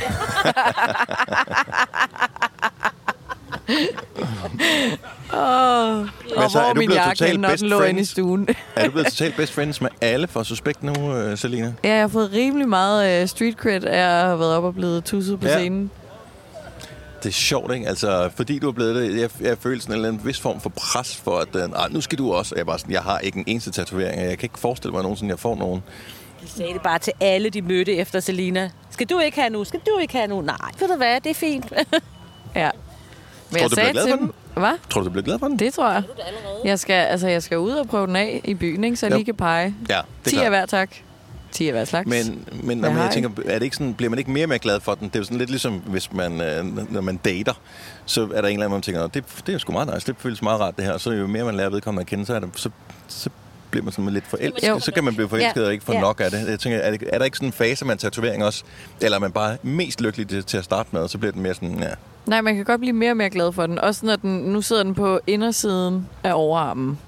Åh, 5.35 5.97
Men 5.97 6.09
og 6.37 6.51
så 6.51 6.59
er 6.59 6.63
hvor 6.65 6.73
du 6.73 6.79
min 6.79 6.87
blevet 6.89 7.03
jakke, 7.21 7.37
når 7.39 7.49
best 7.51 7.61
den 7.61 7.69
lå 7.71 7.83
inde 7.83 8.01
i 8.01 8.05
stuen. 8.05 8.49
Er 8.77 8.85
du 8.85 8.91
blevet 8.91 9.07
totalt 9.07 9.37
best 9.37 9.53
friends 9.53 9.81
med 9.81 9.91
alle 10.01 10.29
for 10.29 10.43
Suspekt 10.43 10.83
nu, 10.83 11.17
øh, 11.17 11.39
Selina? 11.39 11.73
Ja, 11.85 11.93
jeg 11.93 12.01
har 12.01 12.09
fået 12.09 12.33
rimelig 12.33 12.69
meget 12.69 13.23
uh, 13.23 13.29
street 13.29 13.55
cred 13.55 13.85
af 13.85 13.99
at 14.21 14.27
have 14.27 14.39
været 14.39 14.55
op 14.55 14.65
og 14.65 14.75
blevet 14.75 15.05
tusset 15.05 15.41
på 15.41 15.47
Ja. 15.47 15.59
scenen. 15.59 15.91
Det 17.23 17.29
er 17.29 17.33
sjovt, 17.33 17.75
ikke? 17.75 17.89
Altså, 17.89 18.31
fordi 18.37 18.59
du 18.59 18.69
er 18.69 18.73
blevet 18.73 18.95
det, 18.97 19.21
jeg, 19.21 19.31
jeg 19.41 19.59
føler 19.59 19.81
sådan 19.81 19.93
en 19.93 19.97
eller 19.97 20.09
anden 20.09 20.27
vis 20.27 20.41
form 20.41 20.61
for 20.61 20.71
pres 20.71 21.17
for, 21.17 21.39
at 21.39 21.57
øh, 21.57 21.63
"Ah, 21.85 21.93
nu 21.93 22.01
skal 22.01 22.19
du 22.19 22.33
også. 22.33 22.55
Jeg, 22.57 22.67
bare 22.67 22.79
sådan, 22.79 22.93
jeg 22.93 23.03
har 23.03 23.19
ikke 23.19 23.39
en 23.39 23.45
eneste 23.47 23.71
tatovering, 23.71 24.21
og 24.23 24.27
jeg 24.29 24.39
kan 24.39 24.45
ikke 24.47 24.59
forestille 24.59 24.93
mig 24.93 24.99
at 24.99 25.03
nogensinde, 25.03 25.31
jeg 25.31 25.39
får 25.39 25.57
nogen. 25.57 25.83
De 26.43 26.49
sagde 26.49 26.73
det 26.73 26.83
bare 26.83 26.99
til 26.99 27.13
alle, 27.21 27.51
de 27.51 27.63
mødte 27.63 27.95
efter 27.97 28.21
Selina. 28.21 28.71
Skal 28.91 29.07
du 29.07 29.19
ikke 29.19 29.41
have 29.41 29.51
nu? 29.51 29.65
Skal 29.65 29.81
du 29.87 29.99
ikke 29.99 30.15
have 30.15 30.27
nu? 30.27 30.41
Nej, 30.41 30.57
ved 30.79 30.89
du 30.89 30.97
hvad, 30.97 31.21
det 31.21 31.31
er 31.31 31.35
fint. 31.35 31.67
Ja. 32.55 32.71
Men 33.53 33.59
Tror 33.59 33.61
jeg 33.61 33.65
du, 33.65 33.69
du 33.71 33.75
sagde 33.75 33.91
bliver 33.91 33.93
glad 33.93 34.03
til 34.05 34.11
for 34.13 34.17
dem... 34.19 34.33
Hvad? 34.55 34.73
Tror 34.91 35.01
du, 35.01 35.07
du 35.07 35.11
bliver 35.11 35.25
glad 35.25 35.39
for 35.39 35.49
den? 35.49 35.59
Det 35.59 35.75
tror 35.75 35.91
jeg. 35.91 36.03
Jeg 36.65 36.79
skal, 36.79 36.95
altså, 36.95 37.29
jeg 37.29 37.43
skal 37.43 37.59
ud 37.59 37.71
og 37.73 37.89
prøve 37.89 38.07
den 38.07 38.17
af 38.17 38.41
i 38.45 38.55
byen, 38.55 38.85
ikke? 38.85 38.97
så 38.97 39.07
jeg 39.07 39.11
Jo. 39.13 39.17
lige 39.17 39.25
kan 39.25 39.35
pege. 39.35 39.75
Ja, 39.89 40.01
det 40.25 40.31
10 40.31 40.37
er 40.37 40.43
af 40.43 40.49
hver, 40.49 40.67
tak. 40.67 40.91
10 41.53 41.67
af 41.67 41.73
hver 41.73 41.85
slags. 41.85 42.09
Men, 42.09 42.45
men, 42.63 42.79
Hvad 42.81 42.91
men 42.91 42.99
jeg 42.99 43.11
tænker, 43.13 43.31
er 43.47 43.59
det 43.59 43.63
ikke 43.65 43.77
sådan, 43.77 43.95
bliver 43.95 44.11
man 44.11 44.19
ikke 44.19 44.31
mere 44.31 44.45
og 44.45 44.49
mere 44.49 44.59
glad 44.59 44.81
for 44.81 44.95
den? 44.95 45.09
Det 45.09 45.15
er 45.17 45.21
jo 45.21 45.25
sådan 45.25 45.39
lidt 45.39 45.51
ligesom, 45.51 45.73
hvis 45.87 46.13
man, 46.13 46.41
øh, 46.41 46.93
når 46.93 47.01
man 47.01 47.17
dater, 47.17 47.53
så 48.05 48.23
er 48.23 48.27
der 48.27 48.37
en 48.37 48.37
eller 48.47 48.53
anden, 48.67 48.71
man 48.71 48.83
tænker, 48.83 49.01
"Nå, 49.01 49.07
det, 49.15 49.25
det 49.47 49.55
er 49.55 49.59
sgu 49.59 49.73
meget 49.73 49.95
nice, 49.95 50.07
det 50.07 50.17
føles 50.19 50.43
meget 50.43 50.61
rart 50.61 50.77
det 50.77 50.85
her. 50.85 50.99
Så 50.99 51.11
jo 51.11 51.27
mere 51.27 51.45
man 51.45 51.55
lærer 51.55 51.71
vedkommende 51.71 52.01
at 52.01 52.07
kende, 52.07 52.27
så, 52.27 52.35
er 52.35 52.39
det, 52.41 52.49
så, 52.57 52.71
så 53.09 53.31
bliver 53.71 53.85
man 53.85 53.93
sådan 53.93 54.11
lidt 54.11 54.27
forelsket. 54.27 54.69
Jo. 54.69 54.79
Så 54.79 54.93
kan 54.93 55.05
man 55.05 55.15
blive 55.15 55.29
forelsket 55.29 55.61
Ja. 55.61 55.67
og 55.67 55.73
ikke 55.73 55.85
få 55.85 55.93
Ja. 55.93 56.01
nok 56.01 56.21
af 56.25 56.31
det. 56.31 56.49
Jeg 56.49 56.61
tænker, 56.61 56.79
er, 56.79 56.91
det, 56.91 57.03
er 57.13 57.19
der 57.19 57.25
ikke 57.25 57.37
sådan 57.37 57.49
en 57.49 57.53
fase 57.53 57.85
med 57.85 57.93
en 57.93 57.99
tatovering 57.99 58.45
også? 58.45 58.65
Eller 59.01 59.17
er 59.17 59.21
man 59.21 59.33
bare 59.33 59.57
mest 59.63 60.01
lykkelig 60.01 60.29
til, 60.29 60.45
til 60.45 60.59
at 60.59 60.65
starte 60.65 60.89
med, 60.93 61.01
og 61.01 61.11
så 61.11 61.19
bliver 61.19 61.33
den 61.33 61.43
mere 61.43 61.55
sådan, 61.55 61.79
ja, 61.81 61.89
Nej, 62.27 62.41
man 62.41 62.57
kan 62.57 62.65
godt 62.65 62.81
blive 62.81 62.93
mere 62.93 63.11
og 63.11 63.17
mere 63.17 63.31
glad 63.31 63.53
for 63.53 63.67
den. 63.67 63.79
Også 63.79 64.07
når 64.07 64.17
den, 64.17 64.31
nu 64.39 64.63
sidder 64.63 64.83
den 64.83 64.95
på 64.95 65.21
indersiden 65.27 66.09
af 66.25 66.33
overarmen. 66.35 66.99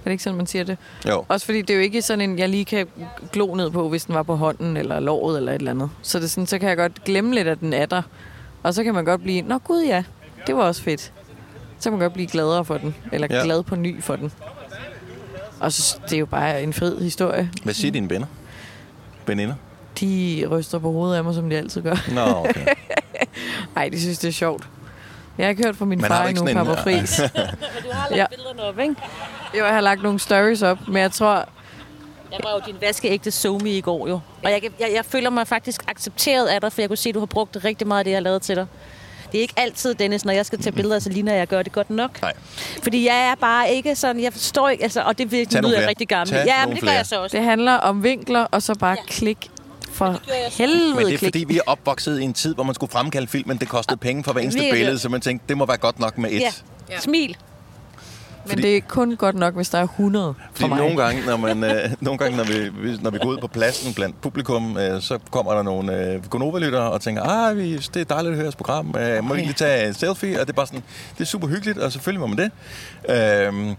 Er 0.00 0.04
det 0.04 0.10
ikke 0.10 0.24
sådan, 0.24 0.36
man 0.36 0.46
siger 0.46 0.64
det? 0.64 0.76
Jo. 1.08 1.24
Også 1.28 1.46
fordi 1.46 1.62
det 1.62 1.70
er 1.70 1.74
jo 1.74 1.80
ikke 1.80 2.02
sådan 2.02 2.30
en, 2.30 2.38
jeg 2.38 2.48
lige 2.48 2.64
kan 2.64 2.86
glo 3.32 3.54
ned 3.54 3.70
på, 3.70 3.88
hvis 3.88 4.04
den 4.04 4.14
var 4.14 4.22
på 4.22 4.36
hånden 4.36 4.76
eller 4.76 5.00
låret 5.00 5.36
eller 5.36 5.52
et 5.52 5.58
eller 5.58 5.70
andet. 5.70 5.90
Så, 6.02 6.18
det 6.18 6.24
er 6.24 6.28
sådan, 6.28 6.46
så 6.46 6.58
kan 6.58 6.68
jeg 6.68 6.76
godt 6.76 7.04
glemme 7.04 7.34
lidt, 7.34 7.48
at 7.48 7.60
den 7.60 7.72
er 7.72 7.86
der. 7.86 8.02
Og 8.62 8.74
så 8.74 8.84
kan 8.84 8.94
man 8.94 9.04
godt 9.04 9.22
blive, 9.22 9.42
nå 9.42 9.58
gud 9.58 9.84
ja, 9.84 10.04
det 10.46 10.56
var 10.56 10.62
også 10.62 10.82
fedt. 10.82 11.12
Så 11.78 11.90
kan 11.90 11.92
man 11.92 12.00
godt 12.00 12.12
blive 12.12 12.26
gladere 12.28 12.64
for 12.64 12.78
den. 12.78 12.94
Eller 13.12 13.28
Ja. 13.30 13.44
glad 13.44 13.62
på 13.62 13.76
ny 13.76 14.02
for 14.02 14.16
den. 14.16 14.32
Og 15.60 15.72
så, 15.72 15.98
det 16.04 16.12
er 16.12 16.18
jo 16.18 16.26
bare 16.26 16.62
en 16.62 16.72
fed 16.72 17.00
historie. 17.00 17.50
Hvad 17.64 17.74
siger 17.74 17.92
dine 17.92 18.10
venner? 18.10 18.26
Veninder? 19.26 19.54
De 20.00 20.44
ryster 20.50 20.78
på 20.78 20.92
hovedet 20.92 21.16
af 21.16 21.24
mig, 21.24 21.34
som 21.34 21.50
de 21.50 21.56
altid 21.56 21.82
gør. 21.82 21.96
Nå, 22.14 22.20
okay. 22.20 22.66
Ej, 23.76 23.88
de 23.88 24.00
synes, 24.00 24.18
det 24.18 24.28
er 24.28 24.32
sjovt. 24.32 24.68
Jeg 25.38 25.46
har 25.46 25.50
ikke 25.50 25.64
hørt 25.64 25.76
fra 25.76 25.84
min 25.84 25.98
Men 26.00 26.10
har 26.10 26.22
far 26.22 26.28
endnu, 26.28 26.44
Papa 26.64 26.74
Friis. 26.82 27.16
Du 27.20 27.22
har 27.92 28.08
lagt 28.10 28.16
Ja. 28.16 28.26
billederne 28.30 28.62
op, 28.62 28.78
ikke? 28.78 28.94
Jo, 29.58 29.64
jeg 29.64 29.74
har 29.74 29.80
lagt 29.80 30.02
nogle 30.02 30.18
stories 30.18 30.62
op, 30.62 30.78
men 30.88 31.02
jeg 31.02 31.12
tror... 31.12 31.48
Jeg 32.32 32.40
var 32.42 32.50
jo 32.52 32.60
din 32.66 32.76
vaskeægte 32.80 33.30
somi 33.30 33.70
i 33.76 33.80
går 33.80 34.08
jo. 34.08 34.20
Og 34.44 34.50
jeg, 34.50 34.62
jeg, 34.80 34.90
jeg 34.94 35.04
føler 35.04 35.30
mig 35.30 35.46
faktisk 35.46 35.82
accepteret 35.88 36.46
af 36.46 36.60
dig, 36.60 36.72
for 36.72 36.82
jeg 36.82 36.88
kunne 36.88 36.96
se, 36.96 37.08
at 37.08 37.14
du 37.14 37.18
har 37.18 37.26
brugt 37.26 37.64
rigtig 37.64 37.86
meget 37.86 37.98
af 37.98 38.04
det, 38.04 38.10
jeg 38.10 38.16
har 38.16 38.22
lavet 38.22 38.42
til 38.42 38.56
dig. 38.56 38.66
Det 39.32 39.38
er 39.38 39.42
ikke 39.42 39.54
altid, 39.56 39.94
Dennis, 39.94 40.24
når 40.24 40.32
jeg 40.32 40.46
skal 40.46 40.62
tage 40.62 40.72
billeder, 40.72 40.98
så 40.98 41.10
ligner 41.10 41.34
jeg, 41.34 41.48
gør 41.48 41.62
det 41.62 41.72
godt 41.72 41.90
nok. 41.90 42.22
Nej. 42.22 42.32
Fordi 42.82 43.06
jeg 43.06 43.30
er 43.30 43.34
bare 43.34 43.70
ikke 43.70 43.94
sådan, 43.94 44.22
jeg 44.22 44.32
forstår 44.32 44.68
ikke, 44.68 44.82
altså, 44.82 45.02
og 45.02 45.18
det 45.18 45.32
virkelig 45.32 45.62
lyder 45.62 45.80
jeg 45.80 45.88
rigtig 45.88 46.08
gammel. 46.08 46.36
Tag 46.36 46.46
Ja, 46.46 46.66
men 46.66 46.74
det 46.74 46.84
gør 46.84 46.90
jeg 46.90 47.06
så 47.06 47.22
også. 47.22 47.36
Det 47.36 47.44
handler 47.44 47.72
om 47.72 48.02
vinkler, 48.02 48.46
og 48.50 48.62
så 48.62 48.74
bare 48.74 48.96
ja. 48.98 49.04
klik 49.06 49.50
for 49.92 50.20
helvede 50.58 50.94
Men 50.94 51.06
det 51.06 51.14
er 51.14 51.18
klik. 51.18 51.28
fordi, 51.28 51.44
vi 51.44 51.56
er 51.56 51.62
opvokset 51.66 52.20
i 52.20 52.22
en 52.22 52.34
tid, 52.34 52.54
hvor 52.54 52.64
man 52.64 52.74
skulle 52.74 52.92
fremkalde 52.92 53.26
film, 53.26 53.48
men 53.48 53.58
det 53.58 53.68
kostede 53.68 53.96
penge 53.96 54.24
for 54.24 54.32
hver 54.32 54.42
eneste 54.42 54.68
billede, 54.72 54.98
så 54.98 55.08
man 55.08 55.20
tænkte, 55.20 55.44
det 55.48 55.56
må 55.56 55.66
være 55.66 55.76
godt 55.76 55.98
nok 55.98 56.18
med 56.18 56.30
et. 56.30 56.40
Ja. 56.40 56.52
ja. 56.90 57.00
Smil. 57.00 57.36
Men 58.46 58.58
det 58.58 58.76
er 58.76 58.80
kun 58.88 59.16
godt 59.16 59.36
nok, 59.36 59.54
hvis 59.54 59.70
der 59.70 59.78
er 59.78 59.82
100 59.82 60.34
for 60.34 60.42
Fordi 60.54 60.68
mig. 60.68 60.78
nogle 60.78 61.02
gange, 61.02 61.26
når, 61.26 61.36
man, 61.36 61.64
øh, 61.64 61.90
nogle 62.00 62.18
gange 62.18 62.36
når, 62.36 62.44
vi, 62.44 62.96
når 63.00 63.10
vi 63.10 63.18
går 63.18 63.28
ud 63.28 63.38
på 63.38 63.46
pladsen 63.46 63.94
blandt 63.94 64.20
publikum, 64.20 64.76
øh, 64.76 65.02
så 65.02 65.18
kommer 65.30 65.54
der 65.54 65.62
nogle 65.62 66.12
øh, 66.12 66.26
Gonova-lyttere 66.26 66.90
og 66.90 67.00
tænker, 67.00 67.22
ah, 67.22 67.56
vi, 67.56 67.76
det 67.76 67.96
er 67.96 68.04
dejligt 68.04 68.30
at 68.30 68.36
høre 68.36 68.44
jeres 68.44 68.56
program. 68.56 68.94
Øh, 68.98 69.24
må 69.24 69.34
vi 69.34 69.40
lige 69.40 69.52
tage 69.52 69.88
en 69.88 69.94
selfie? 69.94 70.40
Og 70.40 70.46
det 70.46 70.52
er 70.52 70.56
bare 70.56 70.66
sådan, 70.66 70.82
det 71.14 71.20
er 71.20 71.24
super 71.24 71.48
hyggeligt, 71.48 71.78
og 71.78 71.92
selvfølgelig 71.92 72.20
må 72.20 72.26
man 72.26 72.38
det. 72.38 72.50
Øh, 73.08 73.76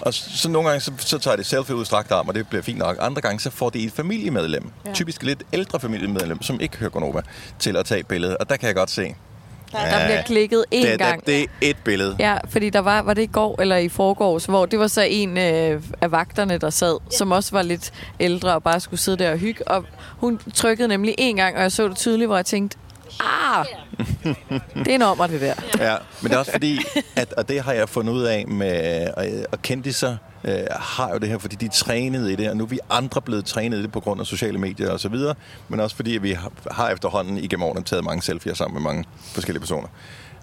og 0.00 0.14
så, 0.14 0.38
så 0.38 0.50
nogle 0.50 0.68
gange, 0.68 0.80
så, 0.80 0.92
så 0.98 1.18
tager 1.18 1.36
det 1.36 1.46
selfie 1.46 1.76
ud 1.76 1.84
strakt 1.84 2.12
arm, 2.12 2.28
og 2.28 2.34
det 2.34 2.48
bliver 2.48 2.62
fint 2.62 2.78
nok. 2.78 2.96
Andre 3.00 3.20
gange, 3.20 3.40
så 3.40 3.50
får 3.50 3.70
det 3.70 3.84
et 3.84 3.92
familiemedlem, 3.92 4.70
ja. 4.86 4.92
typisk 4.92 5.22
lidt 5.22 5.42
ældre 5.52 5.80
familiemedlem, 5.80 6.42
som 6.42 6.60
ikke 6.60 6.76
hører 6.76 6.90
Gonova, 6.90 7.20
til 7.58 7.76
at 7.76 7.84
tage 7.86 8.00
et 8.00 8.06
billede. 8.06 8.36
Og 8.36 8.48
der 8.48 8.56
kan 8.56 8.66
jeg 8.66 8.74
godt 8.74 8.90
se, 8.90 9.14
Der 9.72 10.04
bliver 10.04 10.22
klikket 10.22 10.64
én 10.74 10.86
det, 10.90 10.98
gang. 10.98 11.20
det, 11.20 11.26
det 11.26 11.42
er 11.42 11.46
et 11.60 11.76
billede. 11.84 12.16
Ja, 12.18 12.36
fordi 12.48 12.70
der 12.70 12.78
var, 12.78 13.02
var 13.02 13.14
det 13.14 13.22
i 13.22 13.26
går 13.26 13.60
eller 13.60 13.76
i 13.76 13.88
forgårs, 13.88 14.44
hvor 14.44 14.66
det 14.66 14.78
var 14.78 14.86
så 14.86 15.02
en 15.02 15.38
øh, 15.38 15.82
af 16.00 16.12
vagterne, 16.12 16.58
der 16.58 16.70
sad, 16.70 16.98
ja. 17.12 17.16
som 17.16 17.32
også 17.32 17.50
var 17.52 17.62
lidt 17.62 17.92
ældre 18.20 18.54
og 18.54 18.62
bare 18.62 18.80
skulle 18.80 19.00
sidde 19.00 19.24
der 19.24 19.32
og 19.32 19.38
hygge. 19.38 19.68
Og 19.68 19.84
hun 20.16 20.40
trykkede 20.54 20.88
nemlig 20.88 21.14
en 21.18 21.36
gang, 21.36 21.56
og 21.56 21.62
jeg 21.62 21.72
så 21.72 21.88
det 21.88 21.96
tydeligt, 21.96 22.28
hvor 22.28 22.36
jeg 22.36 22.46
tænkte, 22.46 22.76
ah, 23.20 23.66
det 24.84 24.88
er 24.88 24.94
en 24.94 25.02
ommer, 25.02 25.26
det 25.26 25.40
der. 25.40 25.54
Ja, 25.78 25.96
men 26.20 26.30
det 26.30 26.34
er 26.34 26.38
også 26.38 26.52
fordi, 26.52 26.78
at, 27.16 27.32
og 27.32 27.48
det 27.48 27.62
har 27.62 27.72
jeg 27.72 27.88
fundet 27.88 28.12
ud 28.12 28.22
af 28.22 28.46
med, 28.48 29.08
og, 29.16 29.26
og 29.52 29.62
kendiser 29.62 30.16
øh, 30.44 30.64
har 30.70 31.10
jo 31.12 31.18
det 31.18 31.28
her, 31.28 31.38
fordi 31.38 31.56
de 31.56 31.66
er 31.66 31.70
trænet 31.70 32.30
i 32.30 32.34
det, 32.34 32.50
og 32.50 32.56
nu 32.56 32.64
er 32.64 32.68
vi 32.68 32.78
andre 32.90 33.20
blevet 33.20 33.44
trænet 33.44 33.78
i 33.78 33.82
det 33.82 33.92
på 33.92 34.00
grund 34.00 34.20
af 34.20 34.26
sociale 34.26 34.58
medier 34.58 34.90
og 34.90 35.00
så 35.00 35.08
videre, 35.08 35.34
men 35.68 35.80
også 35.80 35.96
fordi 35.96 36.10
vi 36.10 36.32
har, 36.32 36.52
har 36.70 36.90
efterhånden 36.90 37.38
igennem 37.38 37.62
årene 37.62 37.82
taget 37.82 38.04
mange 38.04 38.22
selfies 38.22 38.58
sammen 38.58 38.74
med 38.74 38.92
mange 38.92 39.04
forskellige 39.22 39.60
personer. 39.60 39.88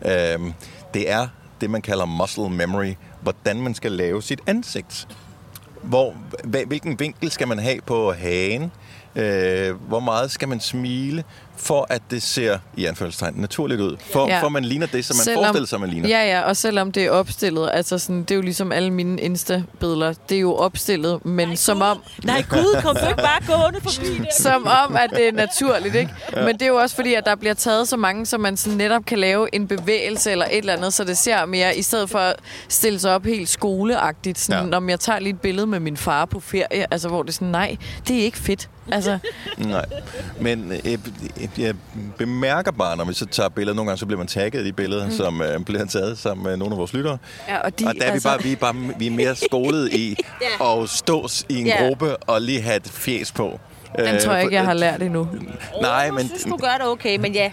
Øhm, 0.06 0.54
det 0.94 1.12
er 1.12 1.28
det, 1.62 1.70
man 1.70 1.82
kalder 1.82 2.06
muscle 2.06 2.50
memory, 2.50 2.94
hvordan 3.22 3.62
man 3.62 3.76
skal 3.76 3.92
lave 3.92 4.22
sit 4.22 4.40
ansigt. 4.48 5.08
Hvor, 5.84 6.16
hvilken 6.44 7.00
vinkel 7.00 7.32
skal 7.32 7.48
man 7.48 7.60
have 7.60 7.82
på 7.86 8.14
hagen? 8.14 8.72
Øh, 9.16 9.76
hvor 9.76 10.00
meget 10.00 10.32
skal 10.32 10.48
man 10.48 10.60
smile, 10.60 11.24
for 11.62 11.88
at 11.90 12.02
det 12.12 12.24
ser, 12.24 12.58
i 12.78 12.86
anførselstegn, 12.86 13.34
naturligt 13.38 13.82
ud? 13.82 13.98
For, 14.14 14.28
ja. 14.28 14.42
For 14.42 14.50
man 14.50 14.66
ligner 14.66 14.88
det, 14.88 15.06
som 15.06 15.16
man 15.18 15.24
Selvom- 15.24 15.44
forestiller 15.44 15.68
sig, 15.68 15.80
man 15.80 15.90
ligner. 15.90 16.10
Ja, 16.10 16.26
ja, 16.30 16.42
og 16.42 16.58
selvom 16.58 16.92
det 16.92 17.06
er 17.06 17.12
opstillet, 17.12 17.70
altså 17.74 17.98
sådan, 17.98 18.22
det 18.24 18.32
er 18.32 18.36
jo 18.36 18.42
ligesom 18.42 18.72
alle 18.72 18.92
mine 18.92 19.22
Insta-billeder, 19.22 20.14
det 20.30 20.36
er 20.36 20.40
jo 20.42 20.56
opstillet, 20.56 21.26
men 21.26 21.48
Nej, 21.48 21.56
som 21.56 21.82
om... 21.82 21.98
Nej, 22.24 22.44
Gud, 22.50 22.82
kom 22.82 22.96
du 22.96 23.08
ikke 23.08 23.22
bare 23.24 23.58
gående 23.60 23.80
forbi 23.82 24.18
det? 24.24 24.28
Som 24.40 24.68
om, 24.86 24.96
at 24.96 25.10
det 25.16 25.28
er 25.28 25.32
naturligt, 25.32 25.96
ikke? 25.96 26.12
Ja. 26.36 26.46
Men 26.46 26.54
det 26.54 26.62
er 26.62 26.68
jo 26.68 26.76
også 26.76 26.96
fordi, 26.96 27.14
at 27.14 27.26
der 27.26 27.36
bliver 27.36 27.54
taget 27.54 27.88
så 27.88 27.98
mange, 27.98 28.26
så 28.26 28.38
man 28.38 28.58
sådan 28.58 28.78
netop 28.78 29.06
kan 29.06 29.20
lave 29.20 29.56
en 29.56 29.68
bevægelse 29.68 30.32
eller 30.32 30.46
et 30.46 30.58
eller 30.58 30.74
andet, 30.74 30.94
så 30.94 31.04
det 31.04 31.18
ser 31.18 31.46
mere, 31.46 31.78
i 31.78 31.82
stedet 31.82 32.10
for 32.10 32.20
at 32.20 32.36
stille 32.70 33.00
sig 33.00 33.16
op 33.16 33.26
helt 33.26 33.50
skoleagtigt, 33.50 34.40
sådan, 34.40 34.64
Ja. 34.64 34.80
når 34.80 34.90
jeg 34.90 35.00
tager 35.00 35.20
lige 35.20 35.34
et 35.34 35.42
billede 35.42 35.68
med 35.68 35.80
min 35.80 35.98
far 35.98 36.26
på 36.26 36.40
ferie, 36.40 36.94
altså 36.94 37.08
hvor 37.08 37.24
det 37.24 37.30
er 37.30 37.34
sådan, 37.34 37.48
nej, 37.48 37.78
det 38.08 38.20
er 38.20 38.24
ikke 38.24 38.38
fedt. 38.38 38.70
Altså, 38.92 39.18
Nej. 39.58 39.86
Men 40.42 40.72
øh, 40.86 40.98
jeg 41.58 41.76
bemærker 42.18 42.72
bare, 42.72 42.98
når 42.98 43.06
vi 43.06 43.14
så 43.14 43.26
tager 43.26 43.50
billeder, 43.50 43.76
nogle 43.76 43.90
gange 43.90 44.00
så 44.00 44.06
bliver 44.06 44.18
man 44.18 44.28
tagget 44.28 44.62
i 44.62 44.66
de 44.66 44.74
billeder, 44.74 45.06
mm. 45.06 45.12
som 45.12 45.42
øh, 45.42 45.60
bliver 45.66 45.86
taget 45.86 46.18
sammen 46.18 46.44
med 46.44 46.58
nogle 46.58 46.74
af 46.74 46.78
vores 46.78 46.94
lyttere. 46.94 47.18
ja, 47.48 47.58
og 47.58 47.80
de, 47.80 47.86
og 47.88 47.94
der 47.96 48.02
er 48.02 48.06
vi, 48.06 48.12
altså, 48.14 48.30
bare, 48.30 48.44
vi, 48.44 48.52
er 48.52 48.56
bare, 48.56 48.76
vi 48.98 49.08
er 49.08 49.12
mere 49.12 49.36
skolet 49.36 49.94
i 49.94 50.18
at 50.62 50.90
stås 50.90 51.46
i 51.50 51.60
en 51.60 51.68
Ja. 51.68 51.88
gruppe 51.88 52.18
og 52.18 52.42
lige 52.42 52.62
have 52.62 52.76
et 52.76 52.88
fjes 52.90 53.32
på. 53.32 53.60
den 53.98 54.16
Øh, 54.16 54.22
tror 54.22 54.34
jeg 54.34 54.44
ikke, 54.44 54.56
jeg 54.56 54.66
har 54.66 54.74
lært 54.74 55.02
endnu. 55.02 55.28
Nej, 55.82 55.92
Jeg 55.92 56.14
men 56.14 56.28
synes, 56.28 56.44
du 56.44 56.58
gør 56.58 56.78
det 56.80 56.88
okay, 56.88 57.18
men 57.18 57.34
ja. 57.34 57.52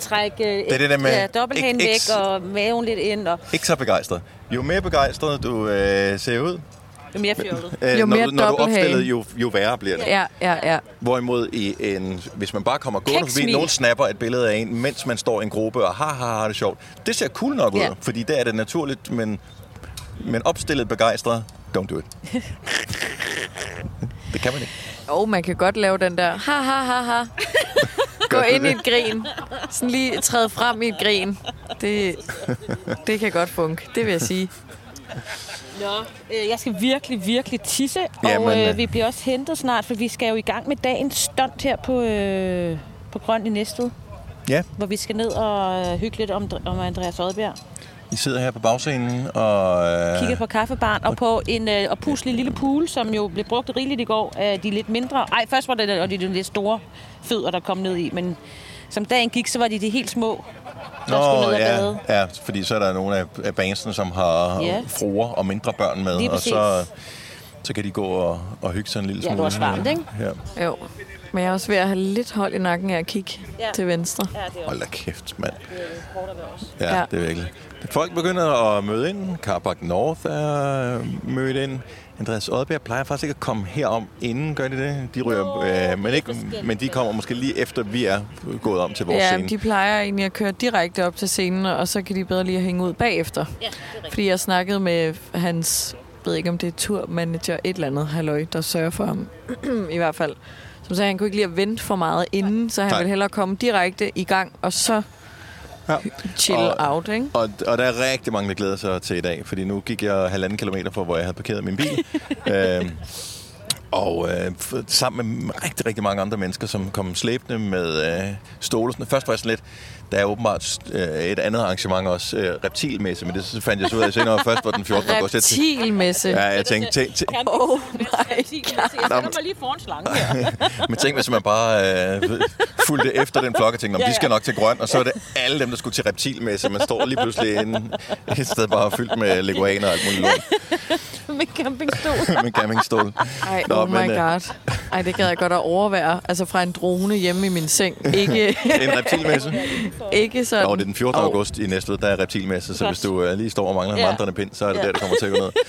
Træk 0.00 0.32
øh, 0.40 0.46
er 0.46 0.78
det 0.78 0.90
der 0.90 0.98
med- 0.98 1.10
ja, 1.10 1.26
dobbelthagen 1.26 1.80
ikke- 1.80 1.92
væk 2.10 2.16
og 2.16 2.42
maven 2.42 2.84
lidt 2.84 2.98
ind, 2.98 3.28
og 3.28 3.38
ikke 3.52 3.66
så 3.66 3.76
begejstret. 3.76 4.20
Jo 4.50 4.62
mere 4.62 4.80
begejstret 4.82 5.42
du 5.42 5.68
øh, 5.68 6.18
ser 6.18 6.40
ud, 6.40 6.60
jo 7.14 7.20
mere 7.20 7.34
fjollet. 7.34 7.76
øh, 7.82 7.92
Jo 8.00 8.06
når, 8.06 8.16
mere 8.16 8.26
du, 8.26 8.30
når 8.30 8.48
du 8.48 8.54
opstillet, 8.56 9.02
jo, 9.02 9.24
jo 9.36 9.48
værre 9.48 9.78
bliver 9.78 9.96
det. 9.96 10.06
Ja, 10.06 10.24
ja, 10.40 10.72
ja. 10.72 10.78
Hvorimod 11.00 11.48
i 11.52 11.76
en, 11.94 12.20
hvis 12.34 12.54
man 12.54 12.64
bare 12.64 12.78
kommer 12.78 13.00
gående 13.00 13.20
forbi, 13.20 13.30
Kæksmil. 13.40 13.52
nogen 13.52 13.68
snapper 13.68 14.06
et 14.06 14.18
billede 14.18 14.50
af 14.52 14.56
en, 14.56 14.74
mens 14.74 15.06
man 15.06 15.18
står 15.18 15.40
i 15.40 15.44
en 15.44 15.50
gruppe 15.50 15.86
og 15.86 15.94
har, 15.94 16.14
har, 16.14 16.38
har 16.38 16.46
det 16.46 16.56
sjovt. 16.56 16.78
Det 17.06 17.16
ser 17.16 17.28
cool 17.28 17.54
nok 17.56 17.74
ud, 17.74 17.80
Ja. 17.80 17.88
fordi 18.00 18.22
der 18.22 18.34
er 18.34 18.44
det 18.44 18.54
naturligt, 18.54 19.10
men, 19.10 19.38
men 20.24 20.42
opstillet 20.44 20.88
begejstret, 20.88 21.44
don't 21.78 21.86
do 21.86 21.98
it. 21.98 22.04
det 24.32 24.40
kan 24.40 24.52
man 24.52 24.60
ikke. 24.60 24.72
Og 25.08 25.28
man 25.28 25.42
kan 25.42 25.56
godt 25.56 25.76
lave 25.76 25.98
den 25.98 26.18
der, 26.18 26.30
ha 26.36 26.52
ha 26.62 26.84
ha 26.84 27.02
ha. 27.02 27.24
Gå 28.30 28.40
ind 28.40 28.66
i 28.66 28.70
et 28.70 28.84
grin. 28.84 29.26
Sådan 29.70 29.90
lige 29.90 30.20
træde 30.20 30.48
frem 30.48 30.82
i 30.82 30.88
et 30.88 30.94
grin. 31.02 31.38
Det, 31.80 32.16
det 33.06 33.20
kan 33.20 33.32
godt 33.32 33.48
funke, 33.48 33.88
det 33.94 34.04
vil 34.04 34.10
jeg 34.12 34.20
sige. 34.20 34.48
Nå, 35.80 35.86
øh, 36.30 36.48
jeg 36.48 36.58
skal 36.58 36.74
virkelig, 36.80 37.26
virkelig 37.26 37.60
tisse, 37.60 38.00
Jamen, 38.24 38.48
og 38.48 38.58
øh, 38.58 38.68
øh. 38.68 38.76
vi 38.76 38.86
bliver 38.86 39.06
også 39.06 39.24
hentet 39.24 39.58
snart, 39.58 39.84
for 39.84 39.94
vi 39.94 40.08
skal 40.08 40.28
jo 40.28 40.34
i 40.34 40.40
gang 40.40 40.68
med 40.68 40.76
dagens 40.76 41.16
stunt 41.16 41.62
her 41.62 41.76
på, 41.76 42.00
øh, 42.00 42.78
på 43.12 43.18
Grøn 43.18 43.46
i 43.46 43.48
Næstved, 43.48 43.90
Ja, 44.48 44.62
hvor 44.76 44.86
vi 44.86 44.96
skal 44.96 45.16
ned 45.16 45.28
og 45.28 45.80
øh, 45.80 45.98
hygge 45.98 46.18
lidt 46.18 46.30
om, 46.30 46.50
om 46.66 46.80
Andreas 46.80 47.20
Oddbjerg. 47.20 47.54
I 48.12 48.16
sidder 48.16 48.40
her 48.40 48.50
på 48.50 48.58
bagscenen 48.58 49.26
og... 49.34 49.86
Øh, 49.86 50.18
Kigger 50.18 50.36
på 50.36 50.46
kaffebaren 50.46 51.04
og 51.04 51.16
på 51.16 51.42
en 51.48 51.68
øh, 51.68 51.86
og 51.90 51.98
puslig 51.98 52.34
lille 52.34 52.52
pool, 52.52 52.88
som 52.88 53.14
jo 53.14 53.28
blev 53.28 53.44
brugt 53.44 53.70
rigeligt 53.76 54.00
i 54.00 54.04
går 54.04 54.32
af 54.36 54.60
de 54.60 54.70
lidt 54.70 54.88
mindre. 54.88 55.26
Ej, 55.32 55.46
først 55.48 55.68
var 55.68 55.74
det 55.74 56.00
og 56.00 56.10
de, 56.10 56.18
de 56.18 56.32
lidt 56.32 56.46
store 56.46 56.78
fødder, 57.22 57.50
der 57.50 57.60
kom 57.60 57.78
ned 57.78 57.96
i, 57.96 58.10
men 58.12 58.36
som 58.90 59.04
dagen 59.04 59.30
gik, 59.30 59.46
så 59.46 59.58
var 59.58 59.68
de 59.68 59.78
de 59.78 59.90
helt 59.90 60.10
små, 60.10 60.44
der 61.06 61.22
skulle 61.22 61.40
ned 61.40 61.54
og 61.54 61.60
ja, 61.60 61.76
bade. 61.76 61.98
ja, 62.08 62.24
fordi 62.44 62.62
så 62.64 62.74
er 62.74 62.78
der 62.78 62.92
nogle 62.92 63.16
af, 63.16 63.24
af 63.44 63.54
bandsene, 63.54 63.94
som 63.94 64.12
har 64.12 64.60
Ja. 64.62 64.80
fruer 64.88 65.28
og 65.28 65.46
mindre 65.46 65.72
børn 65.72 66.04
med, 66.04 66.28
og 66.28 66.40
så, 66.40 66.84
så 67.62 67.72
kan 67.72 67.84
de 67.84 67.90
gå 67.90 68.04
og, 68.04 68.40
og 68.62 68.70
hygge 68.72 68.90
sig 68.90 69.00
en 69.00 69.06
lille 69.06 69.22
Ja, 69.22 69.28
det 69.28 69.30
smule. 69.30 69.38
var 69.38 69.44
også 69.44 69.58
varmt, 69.58 69.86
ikke? 69.86 70.02
Ja. 70.58 70.64
Jo. 70.64 70.76
Men 71.32 71.42
jeg 71.42 71.48
er 71.48 71.52
også 71.52 71.66
ved 71.68 71.76
at 71.76 71.86
have 71.86 71.98
lidt 71.98 72.32
hold 72.32 72.54
i 72.54 72.58
nakken 72.58 72.90
af 72.90 72.98
at 72.98 73.06
kigge 73.06 73.32
Ja. 73.58 73.64
ja. 73.66 73.72
til 73.74 73.86
venstre. 73.86 74.26
Ja, 74.34 74.38
det 74.54 74.60
er 74.62 74.66
Hold 74.66 74.80
da 74.80 74.86
kæft, 74.86 75.38
mand. 75.38 75.52
hårdt 76.14 76.30
at 76.30 76.36
være 76.36 76.46
også. 76.46 76.66
Ja, 76.80 76.86
ja, 76.86 76.98
Ja. 76.98 77.04
det 77.10 77.18
er 77.18 77.26
virkelig. 77.26 77.52
Folk 77.90 78.14
begynder 78.14 78.76
at 78.76 78.84
møde 78.84 79.10
ind. 79.10 79.36
Carpark 79.42 79.82
North 79.82 80.20
er 80.26 80.98
mødt 81.22 81.56
ind. 81.56 81.78
Andreas 82.18 82.48
Oddbjerg 82.48 82.82
plejer 82.82 83.04
faktisk 83.04 83.24
ikke 83.24 83.32
at 83.32 83.40
komme 83.40 83.66
herom 83.66 84.06
inden, 84.20 84.54
gør 84.54 84.68
de 84.68 84.76
det? 84.76 85.08
De 85.14 85.22
ryger, 85.22 85.44
Nå, 85.44 85.64
øh, 85.92 85.98
men, 85.98 86.04
det 86.04 86.12
er 86.12 86.14
ikke, 86.14 86.36
men 86.64 86.76
de 86.80 86.88
kommer 86.88 87.12
måske 87.12 87.34
lige 87.34 87.58
efter, 87.58 87.82
vi 87.82 88.04
er 88.04 88.20
gået 88.62 88.80
om 88.80 88.92
til 88.94 89.06
vores 89.06 89.18
Ja, 89.18 89.28
scene. 89.32 89.48
de 89.48 89.58
plejer 89.58 90.00
egentlig 90.02 90.24
at 90.24 90.32
køre 90.32 90.50
direkte 90.52 91.06
op 91.06 91.16
til 91.16 91.28
scenen, 91.28 91.66
og 91.66 91.88
så 91.88 92.02
kan 92.02 92.16
de 92.16 92.24
bedre 92.24 92.44
lige 92.44 92.58
at 92.58 92.64
hænge 92.64 92.82
ud 92.84 92.92
bagefter. 92.92 93.44
Ja, 93.62 93.66
det 93.66 93.74
er 93.74 93.94
rigtigt. 93.96 94.12
Fordi 94.14 94.26
jeg 94.28 94.40
snakkede 94.40 94.80
med 94.80 95.14
hans, 95.34 95.96
jeg 96.24 96.30
ved 96.30 96.34
ikke 96.34 96.48
om 96.50 96.58
det 96.58 96.66
er 96.66 96.72
turmanager, 96.76 97.56
et 97.64 97.74
eller 97.74 97.86
andet 97.86 98.06
halløj, 98.06 98.44
der 98.52 98.60
sørger 98.60 98.90
for 98.90 99.04
ham. 99.04 99.28
I 99.90 99.96
hvert 99.96 100.14
fald. 100.14 100.34
Som 100.90 100.94
sagde, 100.96 101.08
han 101.08 101.18
kunne 101.18 101.26
ikke 101.26 101.36
lide 101.36 101.44
at 101.44 101.56
vente 101.56 101.82
for 101.82 101.96
meget 101.96 102.26
inden, 102.32 102.70
så 102.70 102.82
han 102.82 102.90
Nej. 102.90 102.98
ville 102.98 103.08
hellere 103.08 103.28
komme 103.28 103.54
direkte 103.60 104.10
i 104.14 104.24
gang, 104.24 104.52
og 104.62 104.72
så 104.72 105.02
Ja. 105.88 105.96
chill 106.36 106.58
Og- 106.58 106.76
out, 106.78 107.08
ikke? 107.08 107.26
Og, 107.34 107.50
og 107.66 107.78
der 107.78 107.84
er 107.84 108.12
rigtig 108.12 108.32
mange, 108.32 108.48
der 108.48 108.54
glæder 108.54 108.76
sig 108.76 109.02
til 109.02 109.16
i 109.16 109.20
dag, 109.20 109.42
fordi 109.46 109.64
nu 109.64 109.80
gik 109.80 110.02
jeg 110.02 110.14
halvanden 110.30 110.58
kilometer 110.58 110.90
fra, 110.90 111.02
hvor 111.02 111.16
jeg 111.16 111.24
havde 111.24 111.34
parkeret 111.34 111.64
min 111.64 111.76
bil. 111.76 112.04
øhm, 112.54 112.90
Og 113.92 114.28
øh, 114.30 114.52
sammen 114.86 115.46
med 115.46 115.64
rigtig, 115.64 115.86
rigtig 115.86 116.02
mange 116.04 116.22
andre 116.22 116.36
mennesker, 116.36 116.66
som 116.66 116.90
kom 116.90 117.14
slæbende 117.14 117.58
med 117.58 118.18
øh, 118.22 118.28
stole. 118.60 118.92
Først 119.08 119.26
var 119.28 119.32
jeg 119.34 119.38
sådan 119.38 119.48
lidt, 119.50 119.62
der 120.12 120.18
er 120.18 120.24
åbenbart 120.24 120.78
øh, 120.92 121.24
et 121.24 121.38
andet 121.38 121.60
arrangement 121.60 122.08
også, 122.08 122.36
øh, 122.36 122.58
reptilmesse, 122.64 123.26
men 123.26 123.34
det 123.34 123.44
så 123.44 123.60
fandt 123.60 123.82
jeg 123.82 123.90
så 123.90 123.96
ud 123.96 124.02
af 124.02 124.12
senere. 124.12 124.38
Først 124.44 124.64
var 124.64 124.70
den 124.70 124.84
14. 124.84 125.10
august. 125.10 125.34
Jeg 125.34 125.42
Reptilmesse. 125.42 126.28
Ja, 126.28 126.42
jeg 126.44 126.64
tænkte, 126.66 126.90
tænk, 126.92 127.14
tænk, 127.14 127.30
Oh 127.46 127.78
my 127.94 128.06
Jeg 128.36 128.44
sætter 128.46 129.20
mig 129.20 129.30
lige 129.42 129.54
foran 129.58 129.80
slangen 129.80 130.16
her. 130.16 130.50
men 130.88 130.96
tænk, 130.96 131.14
hvis 131.16 131.30
man 131.30 131.42
bare 131.42 131.82
øh, 132.16 132.22
fulgte 132.86 133.16
efter 133.16 133.40
den 133.40 133.54
flok 133.56 133.74
og 133.74 133.80
tænkte, 133.80 133.96
om 133.96 134.02
de 134.08 134.14
skal 134.14 134.28
nok 134.28 134.42
til 134.42 134.54
grøn, 134.54 134.80
og 134.80 134.88
så 134.88 134.98
er 134.98 135.02
det 135.02 135.12
alle 135.36 135.58
dem, 135.58 135.70
der 135.70 135.76
skulle 135.76 135.94
til 135.94 136.04
reptilmesse. 136.04 136.68
Man 136.68 136.80
står 136.80 137.06
lige 137.06 137.18
pludselig 137.22 137.56
inde, 137.56 137.90
et 138.38 138.46
sted 138.46 138.68
bare 138.68 138.90
fyldt 138.90 139.18
med 139.18 139.42
leguaner 139.42 139.86
og 139.86 139.92
alt 139.92 140.02
muligt 140.04 140.20
lort 140.22 140.40
Med 141.38 141.46
campingstol. 141.56 142.42
med 142.44 142.52
campingstol. 142.52 143.12
Ej, 143.50 143.62
Nå, 143.68 143.74
oh 143.74 143.88
my 143.90 143.96
men, 143.96 144.10
øh, 144.10 144.16
god. 144.16 144.52
Ej, 144.92 145.02
det 145.02 145.16
gad 145.16 145.26
jeg 145.28 145.36
godt 145.36 145.52
at 145.52 145.58
overvære. 145.58 146.20
Altså 146.28 146.44
fra 146.44 146.62
en 146.62 146.72
drone 146.72 147.14
hjemme 147.14 147.46
i 147.46 147.48
min 147.48 147.68
seng. 147.68 147.96
Ikke, 148.14 148.48
En 148.48 148.98
reptilmesse? 148.98 149.54
Ikke 150.12 150.44
sådan... 150.44 150.66
Nå, 150.66 150.74
det 150.74 150.80
er 150.80 150.84
den 150.84 150.94
14. 150.94 151.18
Åh, 151.20 151.24
august 151.24 151.58
i 151.58 151.66
Næstved, 151.66 151.98
der 151.98 152.08
er 152.08 152.18
reptilmesse, 152.18 152.74
så 152.76 152.84
Godt. 152.84 152.96
hvis 152.96 153.00
du 153.00 153.22
uh, 153.32 153.38
lige 153.38 153.50
står 153.50 153.68
og 153.68 153.74
mangler 153.74 153.94
en 153.94 154.00
Ja. 154.00 154.06
vandrende 154.06 154.32
pind, 154.32 154.50
så 154.52 154.64
er 154.64 154.72
det 154.72 154.78
Ja. 154.78 154.86
der, 154.86 154.92
det 154.92 155.00
kommer 155.00 155.16
til 155.16 155.26
at 155.26 155.32
gå 155.32 155.38
ned. 155.38 155.50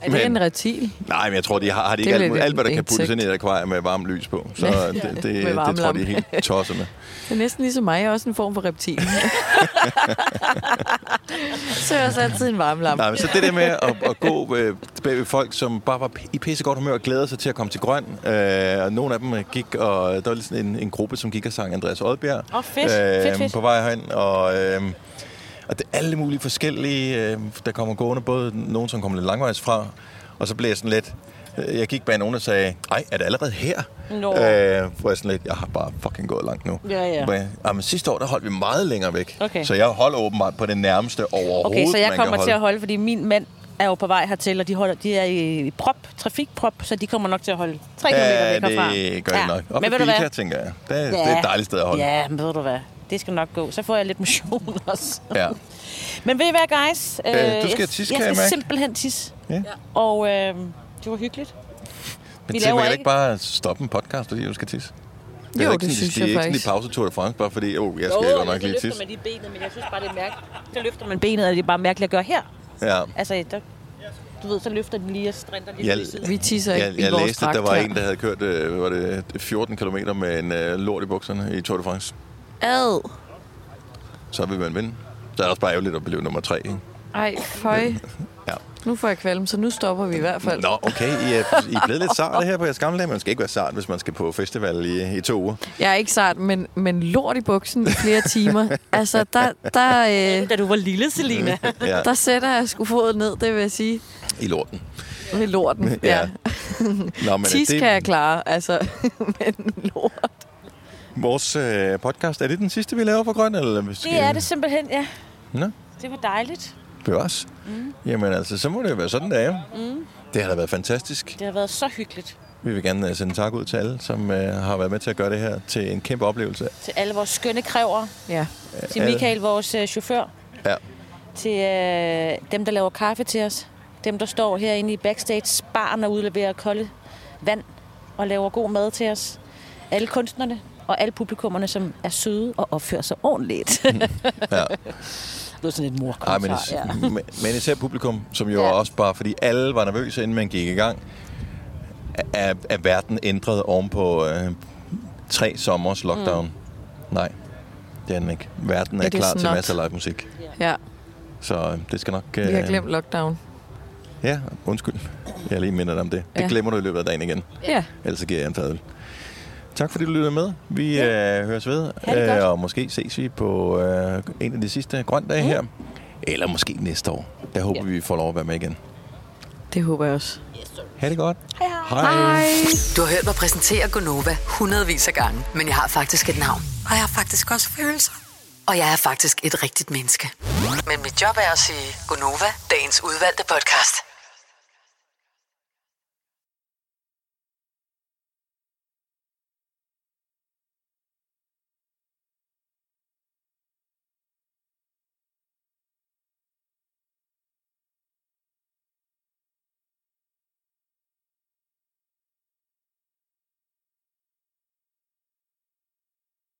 Er 0.00 0.10
det 0.10 0.26
en 0.26 0.40
reptil? 0.40 0.90
Nej, 1.08 1.28
men 1.28 1.34
jeg 1.34 1.44
tror, 1.44 1.58
de 1.58 1.70
har, 1.70 1.82
har 1.88 1.96
de 1.96 2.02
ikke 2.02 2.14
alt, 2.14 2.38
alt, 2.42 2.54
hvad 2.54 2.64
der 2.64 2.70
kan 2.70 2.84
puttes 2.84 3.10
ind 3.10 3.20
i 3.20 3.24
et 3.24 3.30
akvarium 3.32 3.68
med 3.68 3.80
varmt 3.82 4.06
lys 4.06 4.28
på. 4.28 4.46
Så 4.54 4.66
Ja. 4.72 4.86
det, 4.88 5.02
det, 5.02 5.22
det, 5.22 5.44
det 5.66 5.76
tror 5.76 5.92
de 5.92 6.00
er 6.02 6.06
helt 6.06 6.26
tosset 6.42 6.76
med. 6.76 6.86
Det 7.28 7.34
er 7.34 7.38
næsten 7.38 7.62
ligesom 7.62 7.84
mig. 7.84 8.00
Jeg 8.00 8.06
er 8.08 8.10
også 8.12 8.28
en 8.28 8.34
form 8.34 8.54
for 8.54 8.64
reptil. 8.64 8.98
så 11.68 11.94
er 11.94 11.98
jeg 11.98 12.06
også 12.08 12.20
altid 12.20 12.48
en 12.48 12.58
varmlampe. 12.58 13.02
Nej, 13.02 13.10
men 13.10 13.18
så 13.18 13.28
det 13.34 13.42
der 13.42 13.52
med 13.52 13.62
at, 13.62 13.94
at 14.10 14.20
gå 14.20 14.56
øh, 14.56 14.76
bag 15.04 15.16
ved 15.16 15.24
folk, 15.24 15.48
som 15.52 15.80
bare 15.80 16.00
var 16.00 16.10
i 16.32 16.38
pissegodt 16.38 16.78
humør 16.78 16.92
og 16.92 17.00
glæder 17.00 17.26
sig 17.26 17.38
til 17.38 17.48
at 17.48 17.54
komme 17.54 17.70
til 17.70 17.80
grøn. 17.80 18.04
Øh, 18.26 18.84
og 18.84 18.92
nogle 18.92 19.14
af 19.14 19.20
dem 19.20 19.34
gik, 19.52 19.74
og 19.74 20.14
der 20.14 20.20
var 20.24 20.34
lige 20.34 20.44
sådan 20.44 20.66
en, 20.66 20.78
en 20.78 20.90
gruppe, 20.90 21.16
som 21.16 21.30
gik 21.30 21.46
og 21.46 21.52
sang 21.52 21.74
Andreas 21.74 22.00
Oddbjerg. 22.00 22.44
Åh, 22.54 22.62
fedt. 22.64 22.90
Fedt, 22.90 23.38
fedt. 23.38 23.51
På 23.52 23.60
vej 23.60 23.90
hen, 23.90 24.12
og... 24.12 24.56
Øh, 24.56 24.82
og 25.68 25.78
det 25.78 25.86
er 25.92 25.98
alle 25.98 26.16
mulige 26.16 26.40
forskellige, 26.40 27.16
øh, 27.30 27.38
der 27.66 27.72
kommer 27.72 27.94
gående, 27.94 28.22
både 28.22 28.52
nogen, 28.72 28.88
som 28.88 29.02
kommer 29.02 29.18
lidt 29.18 29.26
langvejs 29.26 29.60
fra, 29.60 29.86
og 30.38 30.48
så 30.48 30.54
blev 30.54 30.68
jeg 30.70 30.76
sådan 30.76 30.90
lidt... 30.90 31.14
øh, 31.58 31.78
Jeg 31.78 31.86
gik 31.86 32.02
bag 32.04 32.18
nogen, 32.18 32.34
der 32.34 32.40
sagde, 32.40 32.74
ej, 32.90 33.04
er 33.12 33.16
det 33.18 33.24
allerede 33.24 33.50
her? 33.50 33.82
Nå. 34.10 34.32
Øh, 34.36 34.90
hvor 34.98 35.10
jeg 35.10 35.16
sådan 35.18 35.30
lidt, 35.30 35.42
jeg 35.44 35.54
har 35.54 35.66
bare 35.74 35.92
fucking 36.00 36.28
gået 36.28 36.44
langt 36.44 36.66
nu. 36.66 36.80
Ja, 36.90 37.04
ja. 37.06 37.26
Men, 37.26 37.42
ah, 37.64 37.74
men 37.74 37.82
sidste 37.82 38.10
år, 38.10 38.18
der 38.18 38.26
holdt 38.26 38.44
vi 38.44 38.50
meget 38.50 38.86
længere 38.86 39.14
væk. 39.14 39.36
Okay. 39.40 39.64
Så 39.64 39.74
jeg 39.74 39.86
holder 39.86 40.18
åbenbart 40.18 40.56
på 40.56 40.66
det 40.66 40.76
nærmeste 40.78 41.34
overhovedet, 41.34 41.66
Okay, 41.66 41.86
så 41.90 41.98
jeg 41.98 42.12
kommer 42.16 42.44
til 42.44 42.50
at 42.50 42.60
holde. 42.60 42.78
fordi 42.80 42.96
min 42.96 43.24
mand 43.24 43.46
er 43.78 43.86
jo 43.86 43.94
på 43.94 44.06
vej 44.06 44.26
hertil, 44.26 44.60
og 44.60 44.68
de, 44.68 44.74
holder, 44.74 44.94
de 44.94 45.14
er 45.16 45.24
i 45.24 45.72
prop, 45.78 45.96
trafikprop, 46.18 46.74
så 46.82 46.96
de 46.96 47.06
kommer 47.06 47.28
nok 47.28 47.42
til 47.42 47.50
at 47.50 47.56
holde 47.56 47.78
3 47.96 48.08
km 48.10 48.16
Ja, 48.16 48.52
væk 48.52 48.62
herfra. 48.62 48.92
det 48.94 49.24
gør 49.24 49.36
ja. 49.36 49.46
nok. 49.46 49.62
Op 49.70 49.82
Men 49.82 49.90
ved 49.90 49.98
du 49.98 50.04
hvad? 50.04 50.30
Tænker 50.30 50.58
jeg. 50.58 50.72
Det, 50.88 50.96
er, 51.06 51.10
det 51.10 51.20
er 51.32 51.38
et 51.38 51.44
dejligt 51.44 51.66
sted 51.66 51.78
at 51.78 51.86
holde. 51.86 52.02
Ja, 52.04 52.28
men 52.28 52.38
ved 52.38 52.52
du 52.52 52.60
hvad? 52.60 52.78
Det 53.10 53.20
skal 53.20 53.34
nok 53.34 53.48
gå. 53.54 53.70
Så 53.70 53.82
får 53.82 53.96
jeg 53.96 54.06
lidt 54.06 54.18
motion 54.20 54.78
også. 54.86 55.20
Ja. 55.34 55.48
Men 56.24 56.38
ved 56.38 56.46
I 56.46 56.50
hvad, 56.50 56.78
guys? 56.88 57.20
Øh, 57.26 57.62
du 57.62 57.68
skal 57.68 57.80
jeg, 57.80 57.88
tisse, 57.88 58.14
jeg 58.14 58.20
kan 58.20 58.28
jeg 58.28 58.36
skal 58.36 58.48
simpelthen 58.48 58.94
tisse. 58.94 59.32
Ja. 59.50 59.62
Og 59.94 60.26
øh, 60.28 60.54
det 61.04 61.10
var 61.10 61.16
hyggeligt. 61.16 61.54
Men 62.46 62.54
Vi 62.54 62.58
laver 62.58 62.80
ikke- 62.82 62.92
ikke 62.92 63.04
bare 63.04 63.38
stoppe 63.38 63.82
en 63.82 63.88
podcast, 63.88 64.28
fordi 64.28 64.44
du 64.44 64.54
skal 64.54 64.68
tisse? 64.68 64.92
Det 65.52 65.60
er 65.60 65.64
Jo, 65.66 65.72
ikke 65.72 65.86
det 65.86 65.94
sådan, 65.94 65.96
synes 65.96 66.14
det 66.14 66.20
jeg 66.20 66.24
er 66.24 66.28
ikke 66.28 66.40
faktisk. 66.42 66.64
sådan, 66.64 66.76
de 66.78 66.82
pause 66.82 66.94
Tour 66.94 67.06
de 67.06 67.12
France, 67.12 67.38
bare 67.38 67.50
fordi, 67.50 67.78
oh, 67.78 68.00
jeg 68.00 68.10
skal 68.20 68.34
godt 68.36 68.46
nok 68.48 68.62
lige 68.62 68.74
tisse. 68.80 68.98
man 68.98 69.06
lige 69.08 69.18
benet, 69.24 69.52
men 69.52 69.62
jeg 69.62 69.70
synes 69.72 69.86
bare, 69.90 70.00
det 70.00 70.08
er 70.08 70.14
mærkeligt. 70.14 70.46
Så 70.74 70.80
løfter 70.82 71.06
man 71.06 71.18
benet, 71.18 71.44
og 71.46 71.50
det 71.52 71.58
er 71.58 71.62
bare 71.62 71.78
mærkeligt 71.78 72.06
at 72.08 72.10
gøre 72.10 72.22
her. 72.22 72.42
Ja. 72.82 73.02
Altså, 73.16 73.44
der, 73.50 73.60
du 74.42 74.48
ved, 74.48 74.60
så 74.60 74.70
løfter 74.70 74.98
den 74.98 75.10
lige 75.10 75.28
og 75.28 75.34
strinter 75.34 75.72
lige 75.78 75.88
Jeg. 75.88 76.28
Vi 76.28 76.36
tisser 76.38 76.74
ikke 76.74 76.86
jeg, 76.86 76.98
i 76.98 77.02
jeg 77.02 77.12
vores 77.12 77.26
læste, 77.26 77.46
at 77.46 77.54
der 77.54 77.60
var 77.60 77.74
her. 77.74 77.82
en, 77.84 77.94
der 77.94 78.00
havde 78.02 78.16
kørt 78.16 78.42
øh, 78.42 78.82
var 78.82 78.88
det 78.88 79.24
14 79.36 79.76
km 79.76 79.96
med 80.14 80.38
en 80.38 80.52
øh, 80.52 80.74
lort 80.78 81.02
i 81.02 81.06
bukserne 81.06 81.56
i 81.56 81.60
Tour 81.60 81.76
de 81.78 81.84
France. 81.84 82.14
Ad. 82.62 83.10
Så 84.30 84.46
vil 84.46 84.58
man 84.60 84.74
vinde. 84.74 84.92
Så 85.36 85.42
er 85.42 85.44
det 85.46 85.50
også 85.50 85.60
bare 85.60 85.70
ærgerligt 85.72 85.96
at 85.96 86.04
blive 86.04 86.22
nummer 86.22 86.40
tre. 86.40 86.56
Ikke? 86.56 86.76
Ej, 87.14 87.34
føj. 87.42 87.92
Ja. 88.48 88.54
Nu 88.84 88.96
får 88.96 89.08
jeg 89.08 89.18
kvalm, 89.18 89.46
så 89.46 89.56
nu 89.56 89.70
stopper 89.70 90.06
vi 90.06 90.16
i 90.16 90.20
hvert 90.20 90.42
fald. 90.42 90.62
Nå, 90.62 90.68
okay. 90.82 91.08
I 91.08 91.32
er, 91.34 91.68
I 91.70 91.74
er 91.74 91.80
blevet 91.84 92.00
lidt 92.02 92.16
sarte 92.16 92.46
her 92.46 92.56
på 92.56 92.64
jeres 92.64 92.78
gamle 92.78 92.98
dage. 92.98 93.06
Man 93.08 93.20
skal 93.20 93.30
ikke 93.30 93.40
være 93.40 93.48
sart, 93.48 93.74
hvis 93.74 93.88
man 93.88 93.98
skal 93.98 94.12
på 94.14 94.32
festival 94.32 94.84
i, 94.86 95.16
i 95.16 95.20
to 95.20 95.42
uger. 95.42 95.54
Jeg 95.78 95.90
er 95.90 95.94
ikke 95.94 96.12
sart, 96.12 96.36
men, 96.36 96.66
men 96.74 97.02
lort 97.02 97.36
i 97.36 97.40
buksen 97.40 97.86
i 97.86 97.90
flere 97.90 98.20
timer. 98.20 98.68
Altså, 98.92 99.24
der, 99.32 99.52
der, 99.74 100.02
øh, 100.42 100.48
Da 100.50 100.56
du 100.56 100.66
var 100.66 100.76
lille, 100.76 101.10
Selina. 101.10 101.58
Ja, 101.80 102.02
der 102.02 102.14
sætter 102.14 102.54
jeg 102.54 102.68
sgu 102.68 102.84
foden 102.84 103.18
ned, 103.18 103.36
det 103.36 103.54
vil 103.54 103.60
jeg 103.60 103.70
sige. 103.72 104.00
i 104.40 104.46
lorten. 104.46 104.80
Ved 105.34 105.46
lorten. 105.46 105.98
Ja. 106.02 106.18
Ja. 106.18 106.28
Nå, 107.26 107.36
men 107.36 107.44
Tis 107.44 107.68
det, 107.68 107.78
kan 107.80 107.88
jeg 107.88 108.04
klare, 108.04 108.48
altså. 108.48 108.88
men 109.18 109.74
lort. 109.94 110.12
Vores 111.16 111.56
øh, 111.56 111.98
podcast, 111.98 112.42
er 112.42 112.46
det 112.46 112.58
den 112.58 112.70
sidste, 112.70 112.96
vi 112.96 113.04
laver 113.04 113.22
på 113.22 113.32
Grøn? 113.32 113.54
Eller 113.54 113.94
skal... 113.94 114.10
Det 114.12 114.20
er 114.20 114.32
det 114.32 114.42
simpelthen, 114.42 114.90
ja. 114.90 115.06
Nå, 115.52 115.66
Det 116.02 116.10
var 116.10 116.16
dejligt. 116.16 116.74
bevares. 117.04 117.46
Mm. 117.66 117.94
Jamen 118.06 118.32
altså, 118.32 118.58
så 118.58 118.68
må 118.68 118.82
det 118.82 118.90
jo 118.90 118.94
være 118.94 119.08
sådan, 119.08 119.30
det 119.30 119.44
er. 119.44 119.58
Mm. 119.76 120.06
Det 120.34 120.42
har 120.42 120.48
da 120.48 120.54
været 120.56 120.70
fantastisk. 120.70 121.36
Det 121.38 121.46
har 121.46 121.52
været 121.52 121.70
så 121.70 121.88
hyggeligt. 121.96 122.36
Vi 122.62 122.72
vil 122.74 122.82
gerne 122.82 123.08
øh, 123.08 123.14
sende 123.16 123.34
tak 123.34 123.52
ud 123.52 123.64
til 123.64 123.76
alle, 123.76 124.00
som 124.00 124.30
øh, 124.30 124.54
har 124.54 124.76
været 124.76 124.90
med 124.90 124.98
til 124.98 125.10
at 125.10 125.16
gøre 125.16 125.30
det 125.30 125.38
her 125.38 125.60
til 125.66 125.92
en 125.92 126.00
kæmpe 126.00 126.26
oplevelse. 126.26 126.68
Til 126.82 126.92
alle 126.96 127.14
vores 127.14 127.28
skønne 127.28 127.62
kræver. 127.62 128.06
Ja. 128.28 128.46
Til 128.90 129.02
Michael, 129.02 129.40
vores 129.40 129.74
øh, 129.74 129.86
chauffør. 129.86 130.30
Ja. 130.66 130.74
Til 131.34 131.50
øh, 131.58 132.38
dem, 132.52 132.64
der 132.64 132.72
laver 132.72 132.90
kaffe 132.90 133.24
til 133.24 133.42
os. 133.42 133.66
Dem, 134.04 134.18
der 134.18 134.26
står 134.26 134.56
herinde 134.56 134.92
i 134.92 134.96
backstage 134.96 135.64
baren 135.74 136.04
og 136.04 136.12
udleverer 136.12 136.52
kolde 136.52 136.88
vand 137.40 137.62
og 138.16 138.26
laver 138.26 138.48
god 138.50 138.70
mad 138.70 138.90
til 138.90 139.08
os. 139.10 139.40
Alle 139.90 140.06
kunstnerne 140.06 140.60
og 140.92 141.00
alle 141.00 141.12
publikummerne, 141.12 141.68
som 141.68 141.92
er 142.04 142.08
søde 142.08 142.52
og 142.56 142.68
opfører 142.70 143.02
sig 143.02 143.16
ordentligt. 143.22 143.82
Ja. 144.50 144.64
det 145.56 145.62
var 145.62 145.70
sådan 145.70 145.92
et 145.92 146.00
mor 146.00 146.16
Ej, 146.26 146.38
men, 146.38 146.50
is- 146.50 146.72
ja. 146.72 146.84
men, 147.42 147.54
især 147.56 147.74
publikum, 147.74 148.20
som 148.32 148.48
jo 148.48 148.62
Ja. 148.62 148.70
også 148.72 148.92
bare, 148.92 149.14
fordi 149.14 149.34
alle 149.42 149.74
var 149.74 149.84
nervøse, 149.84 150.22
inden 150.22 150.34
man 150.34 150.48
gik 150.48 150.68
i 150.68 150.72
gang, 150.74 150.98
er, 152.32 152.54
er 152.70 152.78
verden 152.78 153.18
ændret 153.22 153.62
oven 153.62 153.88
på 153.88 154.26
øh, 154.26 154.50
tre 155.30 155.52
sommers 155.56 156.04
lockdown. 156.04 156.44
Mm. 156.46 157.14
Nej, 157.14 157.32
det 158.08 158.16
er 158.16 158.20
den 158.20 158.30
ikke. 158.30 158.48
Verden 158.58 159.00
er 159.00 159.04
is 159.04 159.10
klar 159.10 159.34
til 159.34 159.48
masser 159.50 159.80
af 159.80 159.88
live 159.88 159.94
musik. 159.94 160.28
ja, 160.60 160.74
Så 161.40 161.54
øh, 161.54 161.78
det 161.90 162.00
skal 162.00 162.12
nok... 162.12 162.24
vi 162.34 162.42
har 162.42 162.62
glemt 162.66 162.86
lockdown. 162.86 163.38
Ja, 164.22 164.40
undskyld. 164.66 164.94
Jeg 165.50 165.56
er 165.56 165.60
lige 165.60 165.72
mindet 165.72 165.98
om 165.98 166.10
det. 166.10 166.24
Det 166.36 166.40
Ja. 166.42 166.48
glemmer 166.48 166.70
du 166.70 166.76
i 166.76 166.80
løbet 166.80 166.98
af 166.98 167.04
dagen 167.04 167.22
igen. 167.22 167.42
Ja, 167.68 167.84
Ellers 168.04 168.18
så 168.20 168.26
giver 168.26 168.40
jeg 168.40 168.48
en 168.48 168.54
fadøl. 168.54 168.80
Tak 169.74 169.90
fordi 169.90 170.04
du 170.04 170.10
lyttede 170.10 170.30
med. 170.30 170.52
Vi 170.68 170.94
ja. 170.96 171.40
øh, 171.40 171.46
høres 171.46 171.66
ved. 171.66 171.90
Øh, 172.08 172.48
og 172.48 172.58
måske 172.58 172.90
ses 172.90 173.18
vi 173.18 173.28
på 173.28 173.80
øh, 173.80 174.22
en 174.40 174.54
af 174.54 174.60
de 174.60 174.68
sidste 174.68 175.02
grøndage 175.02 175.42
mm. 175.42 175.48
her. 175.48 175.62
Eller 176.22 176.46
måske 176.46 176.76
næste 176.80 177.10
år. 177.10 177.24
Der 177.54 177.62
håber 177.62 177.80
Ja. 177.80 177.86
ja. 177.86 177.92
vi 177.92 178.00
får 178.00 178.16
lov 178.16 178.28
at 178.28 178.34
være 178.34 178.44
med 178.44 178.54
igen. 178.54 178.76
det 179.74 179.82
håber 179.84 180.04
jeg 180.04 180.14
også. 180.14 180.38
Ha' 180.98 181.08
det 181.08 181.16
godt. 181.18 181.36
Hej, 181.58 181.68
hej. 181.90 182.00
Hej. 182.00 182.44
Du 182.96 183.00
har 183.02 183.08
hørt 183.08 183.24
mig 183.24 183.34
præsentere 183.34 183.88
Gonova 183.88 184.36
hundredvis 184.46 185.08
af 185.08 185.14
gange, 185.14 185.44
men 185.54 185.66
jeg 185.66 185.74
har 185.74 185.88
faktisk 185.88 186.28
et 186.28 186.38
navn. 186.38 186.60
Og 186.86 186.90
jeg 186.90 187.00
har 187.00 187.06
faktisk 187.14 187.50
også 187.50 187.68
følelser. 187.68 188.12
Og 188.66 188.76
jeg 188.78 188.92
er 188.92 188.96
faktisk 188.96 189.40
et 189.42 189.62
rigtigt 189.62 189.90
menneske. 189.90 190.30
Men 190.86 191.02
mit 191.02 191.22
job 191.22 191.36
er 191.36 191.52
at 191.52 191.58
sige 191.58 191.96
Gonova, 192.08 192.50
dagens 192.70 193.04
udvalgte 193.04 193.42
podcast. 193.48 193.94